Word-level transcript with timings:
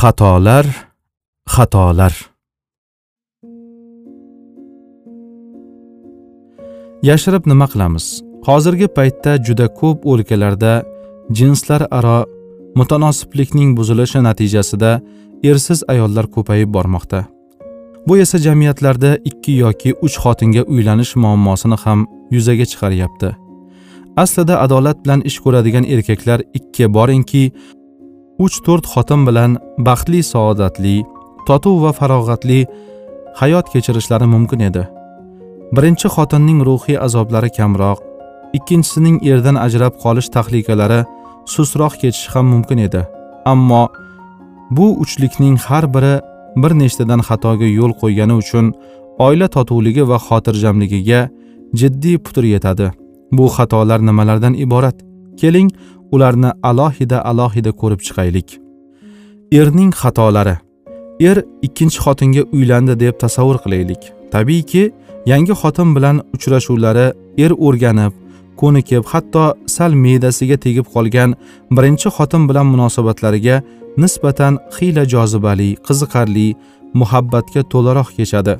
xatolar 0.00 0.66
xatolar. 1.54 2.14
Yashirib 7.08 7.44
nima 7.50 7.66
qilamiz? 7.72 8.06
Hozirgi 8.46 8.88
paytda 8.96 9.32
juda 9.46 9.66
ko'p 9.80 10.06
o'lkalarda 10.10 10.72
jinslar 11.38 11.82
aro 11.98 12.18
mutanosiblikning 12.78 13.70
buzilishi 13.78 14.22
natijasida 14.28 14.92
ersiz 15.50 15.80
ayollar 15.92 16.26
ko'payib 16.34 16.70
bormoqda. 16.76 17.20
Bu 18.06 18.16
esa 18.24 18.38
jamiyatlarda 18.46 19.10
ikki 19.30 19.52
yoki 19.64 19.90
uch 20.06 20.16
xotinga 20.22 20.62
uylanish 20.72 21.12
muammosini 21.22 21.76
ham 21.84 22.06
yuzaga 22.34 22.66
chiqaryapti. 22.70 23.30
Aslida 24.22 24.54
adolat 24.64 24.98
bilan 25.04 25.20
ish 25.28 25.38
ko'radigan 25.44 25.84
erkaklar 25.94 26.40
ikki 26.58 26.84
boringki 26.96 27.44
uch 28.44 28.56
to'rt 28.66 28.86
xotin 28.92 29.26
bilan 29.28 29.58
baxtli 29.86 30.20
saodatli 30.32 30.96
totuv 31.48 31.76
va 31.84 31.90
farog'atli 31.98 32.60
hayot 33.40 33.66
kechirishlari 33.72 34.26
mumkin 34.34 34.60
edi. 34.68 34.84
Birinchi 35.74 36.08
xotinning 36.14 36.60
ruhiy 36.68 36.98
azoblari 37.06 37.50
kamroq 37.58 38.00
ikkinchisining 38.56 39.16
erdan 39.32 39.56
ajrab 39.66 39.94
qolish 40.02 40.28
tahlikalari 40.34 41.00
sustroq 41.52 41.94
kechishi 42.00 42.30
ham 42.32 42.46
mumkin 42.52 42.78
edi. 42.86 43.02
Ammo 43.52 43.82
bu 44.76 44.86
uchlikning 45.02 45.56
har 45.66 45.84
biri 45.94 46.14
bir 46.62 46.72
nechtadan 46.80 47.20
xatoga 47.28 47.68
yo'l 47.78 47.92
qo'ygani 48.00 48.34
uchun 48.42 48.72
oila 49.26 49.48
totuvligi 49.56 50.02
va 50.10 50.18
xotirjamligiga 50.26 51.20
jiddiy 51.80 52.16
putur 52.24 52.44
yetadi. 52.54 52.88
Bu 53.36 53.44
xatolar 53.56 54.00
nimalardan 54.08 54.54
iborat? 54.64 54.96
Keling 55.40 55.68
ularni 56.14 56.50
alohida 56.62 57.18
alohida 57.30 57.70
ko'rib 57.80 58.00
chiqaylik. 58.06 58.48
Erning 59.52 59.92
xatolari. 60.02 60.56
Er 61.28 61.36
ikkinchi 61.66 61.98
xotinga 62.04 62.42
uylandi 62.56 62.94
deb 63.02 63.14
tasavvur 63.22 63.58
qilaylik. 63.64 64.02
Tabiiyki 64.32 64.82
yangi 65.26 65.54
xotin 65.62 65.88
bilan 65.96 66.16
uchrashuvlari 66.34 67.06
er 67.44 67.52
o'rganib 67.66 68.12
ko'nikib 68.60 69.04
hatto 69.12 69.44
sal 69.76 69.92
me'dasiga 70.04 70.56
tegib 70.64 70.86
qolgan 70.94 71.30
birinchi 71.76 72.08
xotin 72.16 72.42
bilan 72.48 72.66
munosabatlariga 72.72 73.56
nisbatan 74.02 74.54
xiyla 74.76 75.04
jozibali 75.12 75.70
qiziqarli 75.86 76.48
muhabbatga 77.00 77.62
to'laroq 77.72 78.08
kechadi. 78.18 78.54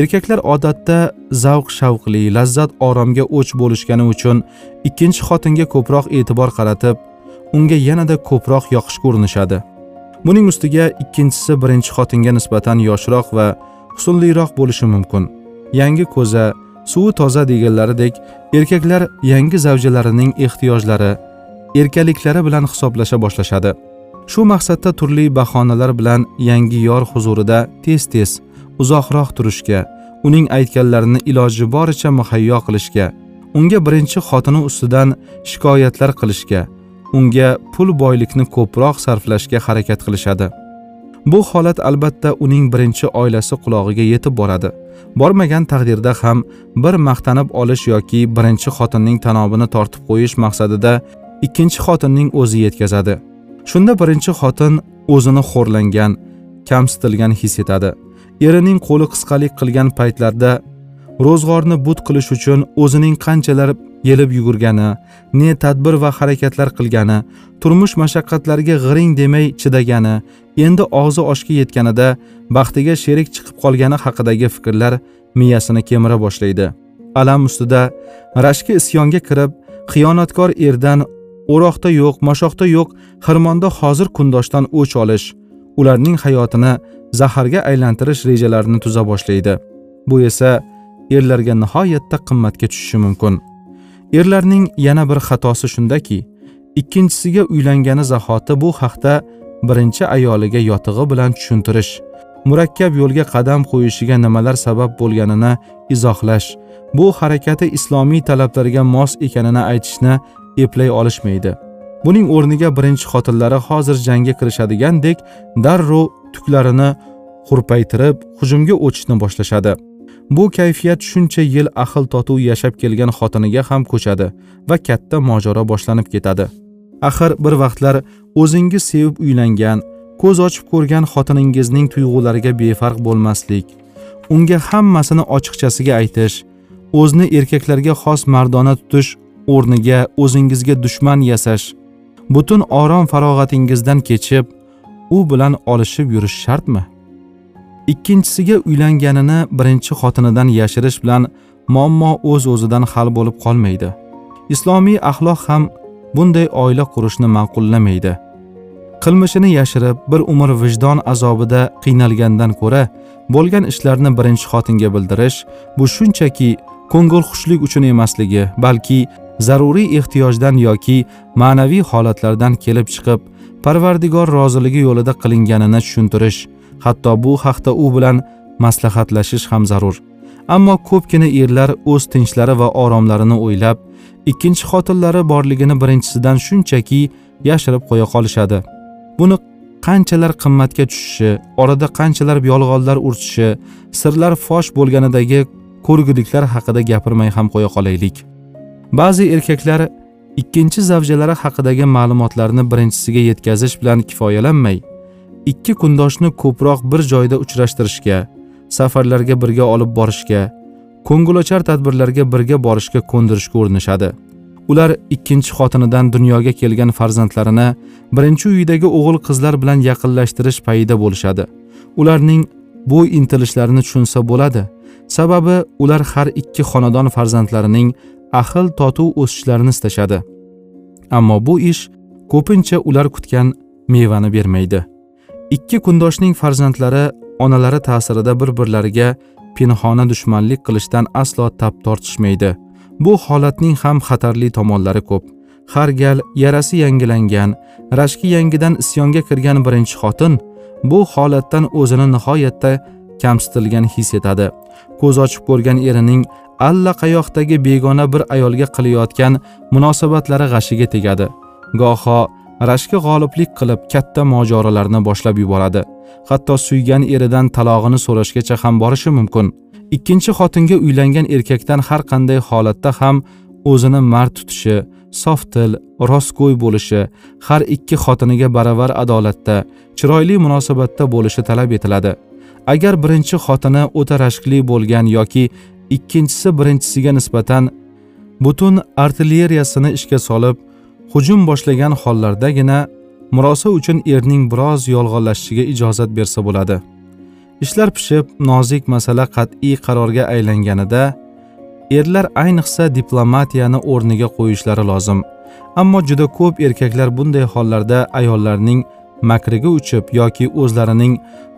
Erkaklar 0.00 0.40
odatda 0.54 0.98
zavq 1.44 1.68
shavqli 1.78 2.22
lazzat 2.36 2.70
oromga 2.88 3.24
o'ch 3.38 3.52
bo'lishgani 3.60 4.04
uchun 4.12 4.44
ikkinchi 4.88 5.20
xotinga 5.28 5.66
ko'proq 5.74 6.06
e'tibor 6.18 6.50
qaratib 6.58 6.96
unga 7.56 7.78
yanada 7.88 8.16
ko'proq 8.30 8.64
yoqishga 8.76 9.06
urinishadi 9.10 9.58
buning 10.24 10.46
ustiga 10.52 10.84
ikkinchisi 11.02 11.56
birinchi 11.62 11.90
xotinga 11.96 12.32
nisbatan 12.38 12.78
yoshroq 12.88 13.32
va 13.36 13.46
husnliroq 13.96 14.50
bo'lishi 14.58 14.86
mumkin. 14.94 15.28
Yangi 15.80 16.04
ko'za 16.14 16.44
suvi 16.92 17.12
toza 17.20 17.42
deganlaridek 17.48 18.14
erkaklar 18.58 19.08
yangi 19.32 19.58
zavjalarining 19.64 20.32
ehtiyojlari 20.46 21.12
erkaliklari 21.80 22.44
bilan 22.46 22.64
hisoblasha 22.72 23.16
boshlashadi. 23.24 23.72
Shu 24.32 24.44
maqsadda 24.52 24.90
turli 24.98 25.26
bahonalar 25.38 25.90
bilan 25.98 26.26
yangi 26.38 26.80
yor 26.88 27.02
huzurida 27.12 27.58
tez 27.84 28.06
tez 28.12 28.30
uzoqroq 28.82 29.28
turishga 29.36 29.80
uning 30.26 30.46
aytganlarini 30.58 31.20
iloji 31.30 31.64
boricha 31.74 32.10
muhayyo 32.18 32.58
qilishga 32.66 33.06
unga 33.58 33.78
birinchi 33.86 34.20
xotini 34.28 34.60
ustidan 34.68 35.08
shikoyatlar 35.50 36.10
qilishga 36.20 36.62
unga 37.16 37.48
pul 37.74 37.88
boylikni 38.02 38.44
ko'proq 38.56 38.96
sarflashga 39.04 39.58
harakat 39.66 40.00
qilishadi. 40.06 40.46
Bu 41.26 41.40
holat 41.50 41.78
albatta 41.88 42.30
uning 42.44 42.64
birinchi 42.72 43.06
oilasi 43.22 43.54
qulog'iga 43.64 44.04
yetib 44.12 44.34
boradi. 44.40 44.70
Bormagan 45.20 45.64
taqdirda 45.72 46.12
ham 46.22 46.38
bir 46.84 46.94
maqtanib 47.08 47.48
olish 47.62 47.84
yoki 47.92 48.20
birinchi 48.36 48.70
xotinning 48.76 49.18
tanobini 49.26 49.68
tortib 49.74 50.02
qo'yish 50.08 50.34
maqsadida 50.44 50.92
ikkinchi 51.46 51.78
xotinning 51.86 52.28
o'zi 52.40 52.58
yetkazadi. 52.66 53.14
Shunda 53.70 53.92
birinchi 54.00 54.32
xotin 54.40 54.74
o'zini 55.14 55.42
xo'rlangan 55.50 56.12
kamsitilgan 56.68 57.32
his 57.40 57.54
etadi. 57.62 57.90
Erining 58.40 58.78
qo'li 58.88 59.06
qisqalik 59.12 59.52
qilgan 59.60 59.88
paytlarda 59.98 60.52
ro'zg'orni 61.26 61.76
but 61.86 61.98
qilish 62.06 62.30
uchun 62.36 62.60
o'zining 62.82 63.16
qanchalar 63.26 63.70
yelib 64.08 64.30
yugurgani 64.38 64.88
ne 65.40 65.50
tadbir 65.62 65.94
va 66.02 66.10
harakatlar 66.18 66.68
qilgani 66.78 67.18
turmush 67.62 67.94
mashaqqatlariga 68.02 68.76
g'iring 68.84 69.10
demay 69.20 69.46
chidagani 69.62 70.14
endi 70.66 70.84
og'zi 71.02 71.22
oshga 71.32 71.54
yetganida 71.60 72.08
baxtiga 72.56 72.94
sherik 73.04 73.28
chiqib 73.34 73.56
qolgani 73.62 73.96
haqidagi 74.04 74.48
fikrlar 74.56 74.92
miyasini 75.38 75.82
kemira 75.88 76.16
boshlaydi. 76.24 76.66
Alam 77.20 77.44
ustida 77.48 77.82
rashki 78.44 78.72
isyonga 78.80 79.20
kirib 79.28 79.50
xiyonatkor 79.92 80.50
erdan 80.68 81.00
o'roqda 81.54 81.90
yo'q 82.00 82.16
mashoqda 82.28 82.66
yo'q 82.76 82.88
xirmonda 83.26 83.68
hozir 83.78 84.08
kundoshdan 84.16 84.64
o'ch 84.80 84.94
olish 85.02 85.26
ularning 85.76 86.16
hayotini 86.24 86.72
zaharga 87.12 87.60
aylantirish 87.70 88.26
rejalarini 88.30 88.78
tuza 88.84 89.06
boshlaydi. 89.10 89.58
Bu 90.08 90.20
esa 90.28 90.50
erlarga 91.10 91.54
nihoyatda 91.54 92.16
qimmatga 92.28 92.66
tushishi 92.72 92.98
mumkin. 93.04 93.40
Erlarning 94.12 94.64
yana 94.86 95.04
bir 95.10 95.18
xatosi 95.28 95.68
shundaki 95.74 96.18
ikkinchisiga 96.76 97.42
uylangani 97.44 98.04
zahoti 98.04 98.60
bu 98.60 98.72
haqda 98.72 99.12
birinchi 99.68 100.06
ayoliga 100.06 100.60
yotig'i 100.70 101.04
bilan 101.10 101.30
tushuntirish 101.36 101.90
murakkab 102.48 102.92
yo'lga 103.00 103.24
qadam 103.34 103.60
qo'yishiga 103.70 104.16
nimalar 104.24 104.56
sabab 104.66 104.90
bo'lganini 105.00 105.52
izohlash 105.94 106.48
bu 106.96 107.06
harakati 107.18 107.66
islomiy 107.78 108.22
talablarga 108.28 108.82
mos 108.94 109.12
ekanini 109.26 109.62
aytishni 109.72 110.14
eplay 110.64 110.90
olishmaydi. 111.00 111.52
Buning 112.04 112.26
o'rniga 112.36 112.68
birinchi 112.76 113.06
xotinlari 113.12 113.58
hozir 113.68 113.96
jangga 114.06 114.34
kirishadigandek 114.40 115.18
darrov 115.64 116.06
tuklarini 116.34 116.90
hurpaytirib 117.48 118.16
hujumga 118.40 118.74
o'tishni 118.86 119.14
boshlashadi. 119.22 119.72
Bu 120.36 120.44
kayfiyat 120.58 121.00
shuncha 121.10 121.42
yil 121.54 121.68
ahil 121.84 122.04
totuv 122.14 122.38
yashab 122.50 122.74
kelgan 122.82 123.10
xotiniga 123.18 123.62
ham 123.68 123.82
ko'chadi 123.92 124.26
va 124.68 124.76
katta 124.88 125.16
mojaro 125.28 125.62
boshlanib 125.72 126.06
ketadi. 126.14 126.46
Axir 127.08 127.30
bir 127.44 127.54
vaqtlar 127.62 127.96
o'zingiz 128.42 128.82
sevib 128.90 129.14
uylangan 129.24 129.78
ko'z 130.22 130.38
ochib 130.46 130.64
ko'rgan 130.72 131.04
xotiningizning 131.12 131.86
tuyg'ulariga 131.94 132.52
befarq 132.60 132.98
bo'lmaslik 133.06 133.66
unga 134.34 134.58
hammasini 134.68 135.24
ochiqchasiga 135.36 135.94
aytish 136.00 136.36
o'zni 137.00 137.26
erkaklarga 137.38 137.94
xos 138.02 138.22
mardona 138.34 138.74
tutish 138.80 139.10
o'rniga 139.54 139.98
o'zingizga 140.22 140.74
dushman 140.84 141.20
yasash 141.30 141.64
butun 142.34 142.60
orom 142.70 143.06
farog'atingizdan 143.06 144.00
kechib 144.08 144.46
u 145.10 145.18
bilan 145.30 145.56
olishib 145.66 146.10
yurish 146.14 146.36
shartmi? 146.44 146.82
Ikkinchisiga 147.92 148.56
uylanganini 148.68 149.38
birinchi 149.58 149.92
xotinidan 150.00 150.48
yashirish 150.60 150.98
bilan 151.02 151.22
muammo 151.74 152.12
o'z 152.32 152.46
o'zidan 152.52 152.84
hal 152.92 153.08
bo'lib 153.16 153.36
qolmaydi. 153.44 153.88
Islomiy 154.54 154.98
axloq 155.10 155.40
ham 155.48 155.62
bunday 156.16 156.46
oila 156.62 156.84
qurishni 156.94 157.28
ma'qullamaydi. 157.36 158.12
Qilmishini 159.04 159.50
yashirib 159.58 159.96
bir 160.12 160.20
umr 160.32 160.50
vijdon 160.62 160.98
azobida 161.12 161.60
qiynalgandan 161.84 162.52
ko'ra 162.60 162.82
bo'lgan 163.34 163.64
ishlarni 163.72 164.10
birinchi 164.18 164.46
xotinga 164.52 164.88
bildirish 164.94 165.38
bu 165.78 165.84
shunchaki 165.94 166.50
ko'ngilxushlik 166.92 167.60
uchun 167.66 167.84
emasligi 167.92 168.42
balki 168.64 168.98
zaruriy 169.48 169.88
ehtiyojdan 169.98 170.56
yoki 170.68 170.96
ma'naviy 171.42 171.82
holatlardan 171.90 172.54
kelib 172.64 172.88
chiqib 172.94 173.20
parvardigor 173.64 174.28
roziligi 174.38 174.80
yo'lida 174.88 175.12
qilinganini 175.22 175.80
tushuntirish 175.84 176.38
hatto 176.84 177.12
bu 177.24 177.32
haqda 177.44 177.72
u 177.84 177.86
bilan 177.94 178.16
maslahatlashish 178.64 179.46
ham 179.52 179.62
zarur. 179.70 179.96
Ammo 180.54 180.74
ko'pgina 180.90 181.28
erlar 181.42 181.70
o'z 181.92 182.04
tinchlari 182.12 182.54
va 182.60 182.68
oromlarini 182.84 183.36
o'ylab 183.46 183.78
ikkinchi 184.30 184.64
xotinlari 184.70 185.22
borligini 185.32 185.76
birinchisidan 185.82 186.36
shunchaki 186.46 187.00
yashirib 187.50 187.82
qo'ya 187.90 188.06
qolishadi. 188.14 188.58
Buni 189.18 189.36
qanchalar 189.86 190.32
qimmatga 190.42 190.84
tushishi 190.90 191.30
orada 191.62 191.86
qanchalar 191.98 192.38
yolg'onlar 192.50 192.98
urchishi 193.08 193.48
sirlar 194.00 194.32
fosh 194.46 194.68
bo'lganidagi 194.78 195.40
ko'rguliklar 195.86 196.44
haqida 196.54 196.80
gapirmay 196.90 197.30
ham 197.36 197.46
qo'ya 197.54 197.70
qolaylik. 197.76 198.16
Ba'zi 198.92 199.24
erkaklar 199.34 199.88
ikkinchi 200.36 200.82
zavjalari 200.82 201.34
haqidagi 201.42 201.84
ma'lumotlarni 201.96 202.70
birinchisiga 202.72 203.22
yetkazish 203.30 203.74
bilan 203.80 204.00
kifoyalanmay 204.08 204.80
ikki 205.46 205.72
kundoshni 205.74 206.28
ko'proq 206.42 206.80
bir 206.92 207.00
joyda 207.12 207.36
uchrashtirishga 207.44 208.18
safarlarga 208.78 209.34
birga 209.42 209.64
olib 209.74 209.90
borishga 209.98 210.42
ko'ngilochar 211.08 211.60
tadbirlarga 211.68 212.24
birga 212.32 212.56
borishga 212.66 213.00
ko'ndirishga 213.12 213.58
urinishadi. 213.62 214.08
Ular 214.70 214.90
ikkinchi 215.14 215.50
xotinidan 215.58 216.12
dunyoga 216.12 216.52
kelgan 216.60 216.90
farzandlarini 216.98 217.68
birinchi 218.16 218.48
uyidagi 218.48 218.86
o'g'il 218.98 219.18
qizlar 219.26 219.54
bilan 219.62 219.78
yaqinlashtirish 219.88 220.60
payida 220.66 220.94
bo'lishadi. 221.02 221.44
Ularning 222.00 222.42
bu 222.90 223.06
intilishlarini 223.18 223.82
tushunsa 223.86 224.18
bo'ladi. 224.30 224.62
Sababi 225.16 225.56
ular 225.82 226.02
har 226.12 226.28
ikki 226.40 226.62
xonadon 226.70 227.08
farzandlarining 227.16 227.88
ahil 228.40 228.68
totuv 228.80 229.12
o'sishlarini 229.22 229.72
istashadi. 229.76 230.18
Ammo 231.10 231.36
bu 231.46 231.60
ish 231.60 231.82
ko'pincha 232.32 232.78
ular 232.88 233.08
kutgan 233.14 233.52
mevani 233.88 234.32
bermaydi. 234.32 234.80
Ikki 235.56 235.78
kundoshning 235.86 236.34
farzandlari 236.40 237.04
onalari 237.44 237.80
ta'sirida 237.88 238.32
bir 238.40 238.50
birlariga 238.58 239.08
pinhona 239.56 240.04
dushmanlik 240.10 240.60
qilishdan 240.66 241.06
aslo 241.22 241.46
tap 241.60 241.74
tortishmaydi. 241.84 242.50
Bu 243.04 243.12
holatning 243.24 243.76
ham 243.82 243.98
xatarli 244.08 244.48
tomonlari 244.50 245.02
ko'p. 245.10 245.24
Har 245.72 245.88
gal 245.88 246.18
yarasi 246.42 246.76
yangilangan 246.84 247.50
rashki 247.98 248.28
yangidan 248.36 248.74
isyonga 248.82 249.22
kirgan 249.28 249.58
birinchi 249.66 249.96
xotin 250.02 250.34
bu 250.90 250.98
holatdan 251.12 251.64
o'zini 251.80 252.06
nihoyatda 252.14 252.72
kamsitilgan 253.22 253.86
his 253.94 254.14
etadi. 254.18 254.46
Ko'z 255.00 255.16
ochib 255.24 255.42
ko'rgan 255.48 255.78
erining 255.88 256.22
allaqayoqdagi 256.68 257.56
begona 257.66 258.04
bir 258.12 258.22
ayolga 258.34 258.66
qilayotgan 258.76 259.32
munosabatlari 259.74 260.46
g'ashiga 260.52 260.86
tegadi. 260.94 261.26
Goho 261.80 262.20
rashki 262.70 262.98
g'oliblik 263.06 263.50
qilib 263.58 263.80
katta 263.92 264.22
mojarolarni 264.34 265.00
boshlab 265.08 265.36
yuboradi. 265.42 265.82
Hatto 266.28 266.54
suygan 266.68 267.02
eridan 267.14 267.46
talog'ini 267.56 267.98
so'rashgacha 268.06 268.56
ham 268.62 268.74
borishi 268.82 269.10
mumkin. 269.18 269.46
Ikkinchi 269.96 270.30
xotinga 270.38 270.76
uylangan 270.86 271.26
erkakdan 271.36 271.80
har 271.88 272.02
qanday 272.10 272.38
holatda 272.48 272.90
ham 273.00 273.16
o'zini 273.70 274.00
mard 274.12 274.32
tutishi 274.38 274.76
softil 275.22 275.72
rostgo'y 276.10 276.54
bo'lishi 276.64 277.00
har 277.46 277.62
ikki 277.74 277.96
xotiniga 278.04 278.48
baravar 278.56 278.90
adolatda 279.02 279.56
chiroyli 279.98 280.36
munosabatda 280.44 281.04
bo'lishi 281.14 281.42
talab 281.48 281.70
etiladi. 281.78 282.12
Agar 282.72 282.94
birinchi 283.02 283.36
xotini 283.44 283.82
o'ta 284.00 284.14
rashkli 284.24 284.58
bo'lgan 284.70 285.06
yoki 285.18 285.44
ikkinchisi 285.96 286.48
birinchisiga 286.58 287.12
nisbatan 287.18 287.64
butun 288.44 288.80
artilleriyasini 289.04 289.90
ishga 289.98 290.18
solib 290.28 290.56
hujum 291.12 291.46
boshlagan 291.46 291.92
hollardagina 292.02 292.78
murosa 293.36 293.68
uchun 293.78 293.98
erning 294.14 294.44
biroz 294.52 294.88
yolg'onlashishiga 294.94 295.64
ijozat 295.72 296.10
bersa 296.18 296.44
bo'ladi. 296.46 296.76
Ishlar 297.64 297.90
pishib 297.96 298.26
nozik 298.48 298.88
masala 298.94 299.24
qat'iy 299.36 299.76
qarorga 299.86 300.24
aylanganida 300.34 301.02
erlar 301.98 302.26
ayniqsa 302.42 302.84
diplomatiyani 302.98 303.78
o'rniga 303.92 304.28
qo'yishlari 304.36 304.84
lozim. 304.90 305.20
Ammo 305.80 306.00
juda 306.08 306.26
ko'p 306.38 306.60
erkaklar 306.66 307.08
bunday 307.18 307.44
hollarda 307.54 307.98
ayollarning 308.20 308.80
makriga 309.30 309.70
uchib 309.78 310.04
yoki 310.20 310.46
o'zlarining 310.62 311.14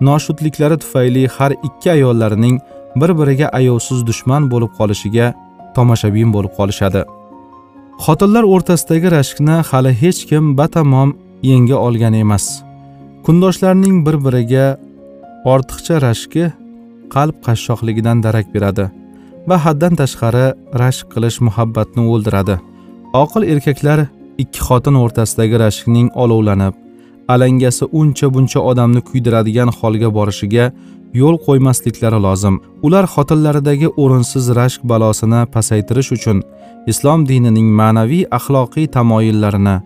noshudliklari 0.09 0.77
tufayli 0.83 1.25
har 1.37 1.53
ikki 1.69 1.91
ayollarining 1.97 2.57
bir 3.01 3.11
biriga 3.19 3.49
ayovsiz 3.59 4.07
dushman 4.09 4.43
bo'lib 4.53 4.73
qolishiga 4.79 5.27
tomoshabin 5.77 6.33
bo'lib 6.35 6.53
qolishadi. 6.59 7.03
Xotinlar 8.05 8.45
o'rtasidagi 8.55 9.09
rashkni 9.17 9.57
hali 9.71 9.93
hech 10.03 10.21
kim 10.31 10.45
batamom 10.59 11.11
yenga 11.51 11.77
olgan 11.87 12.15
emas. 12.25 12.45
Kundoshlarning 13.25 13.97
bir 14.07 14.17
biriga 14.27 14.67
ortiqcha 15.53 15.97
rashki 16.07 16.45
qalb 17.15 17.37
qashshoqligidan 17.47 18.19
darak 18.27 18.47
beradi 18.55 18.85
va 19.49 19.57
haddan 19.65 19.95
tashqari 20.01 20.47
rashk 20.83 21.07
qilish 21.15 21.39
muhabbatni 21.47 22.03
o'ldiradi. 22.13 22.57
Oqil 23.23 23.43
erkaklar 23.53 23.99
ikki 24.43 24.61
xotin 24.67 24.95
o'rtasidagi 25.03 25.57
rashkning 25.65 26.09
olovlanib 26.23 26.75
alangasi 27.29 27.85
uncha 28.01 28.27
buncha 28.35 28.61
odamni 28.71 29.01
kuydiradigan 29.09 29.71
holga 29.79 30.09
borishiga 30.19 30.65
yo'l 31.21 31.37
qo'ymasliklari 31.47 32.19
lozim. 32.27 32.55
Ular 32.87 33.05
xotinlaridagi 33.15 33.89
o'rinsiz 34.03 34.45
rashk 34.61 34.81
balosini 34.93 35.41
pasaytirish 35.55 36.11
uchun 36.17 36.39
islom 36.93 37.21
dinining 37.31 37.69
ma'naviy 37.81 38.25
axloqiy 38.39 38.87
tamoyillarini 38.97 39.77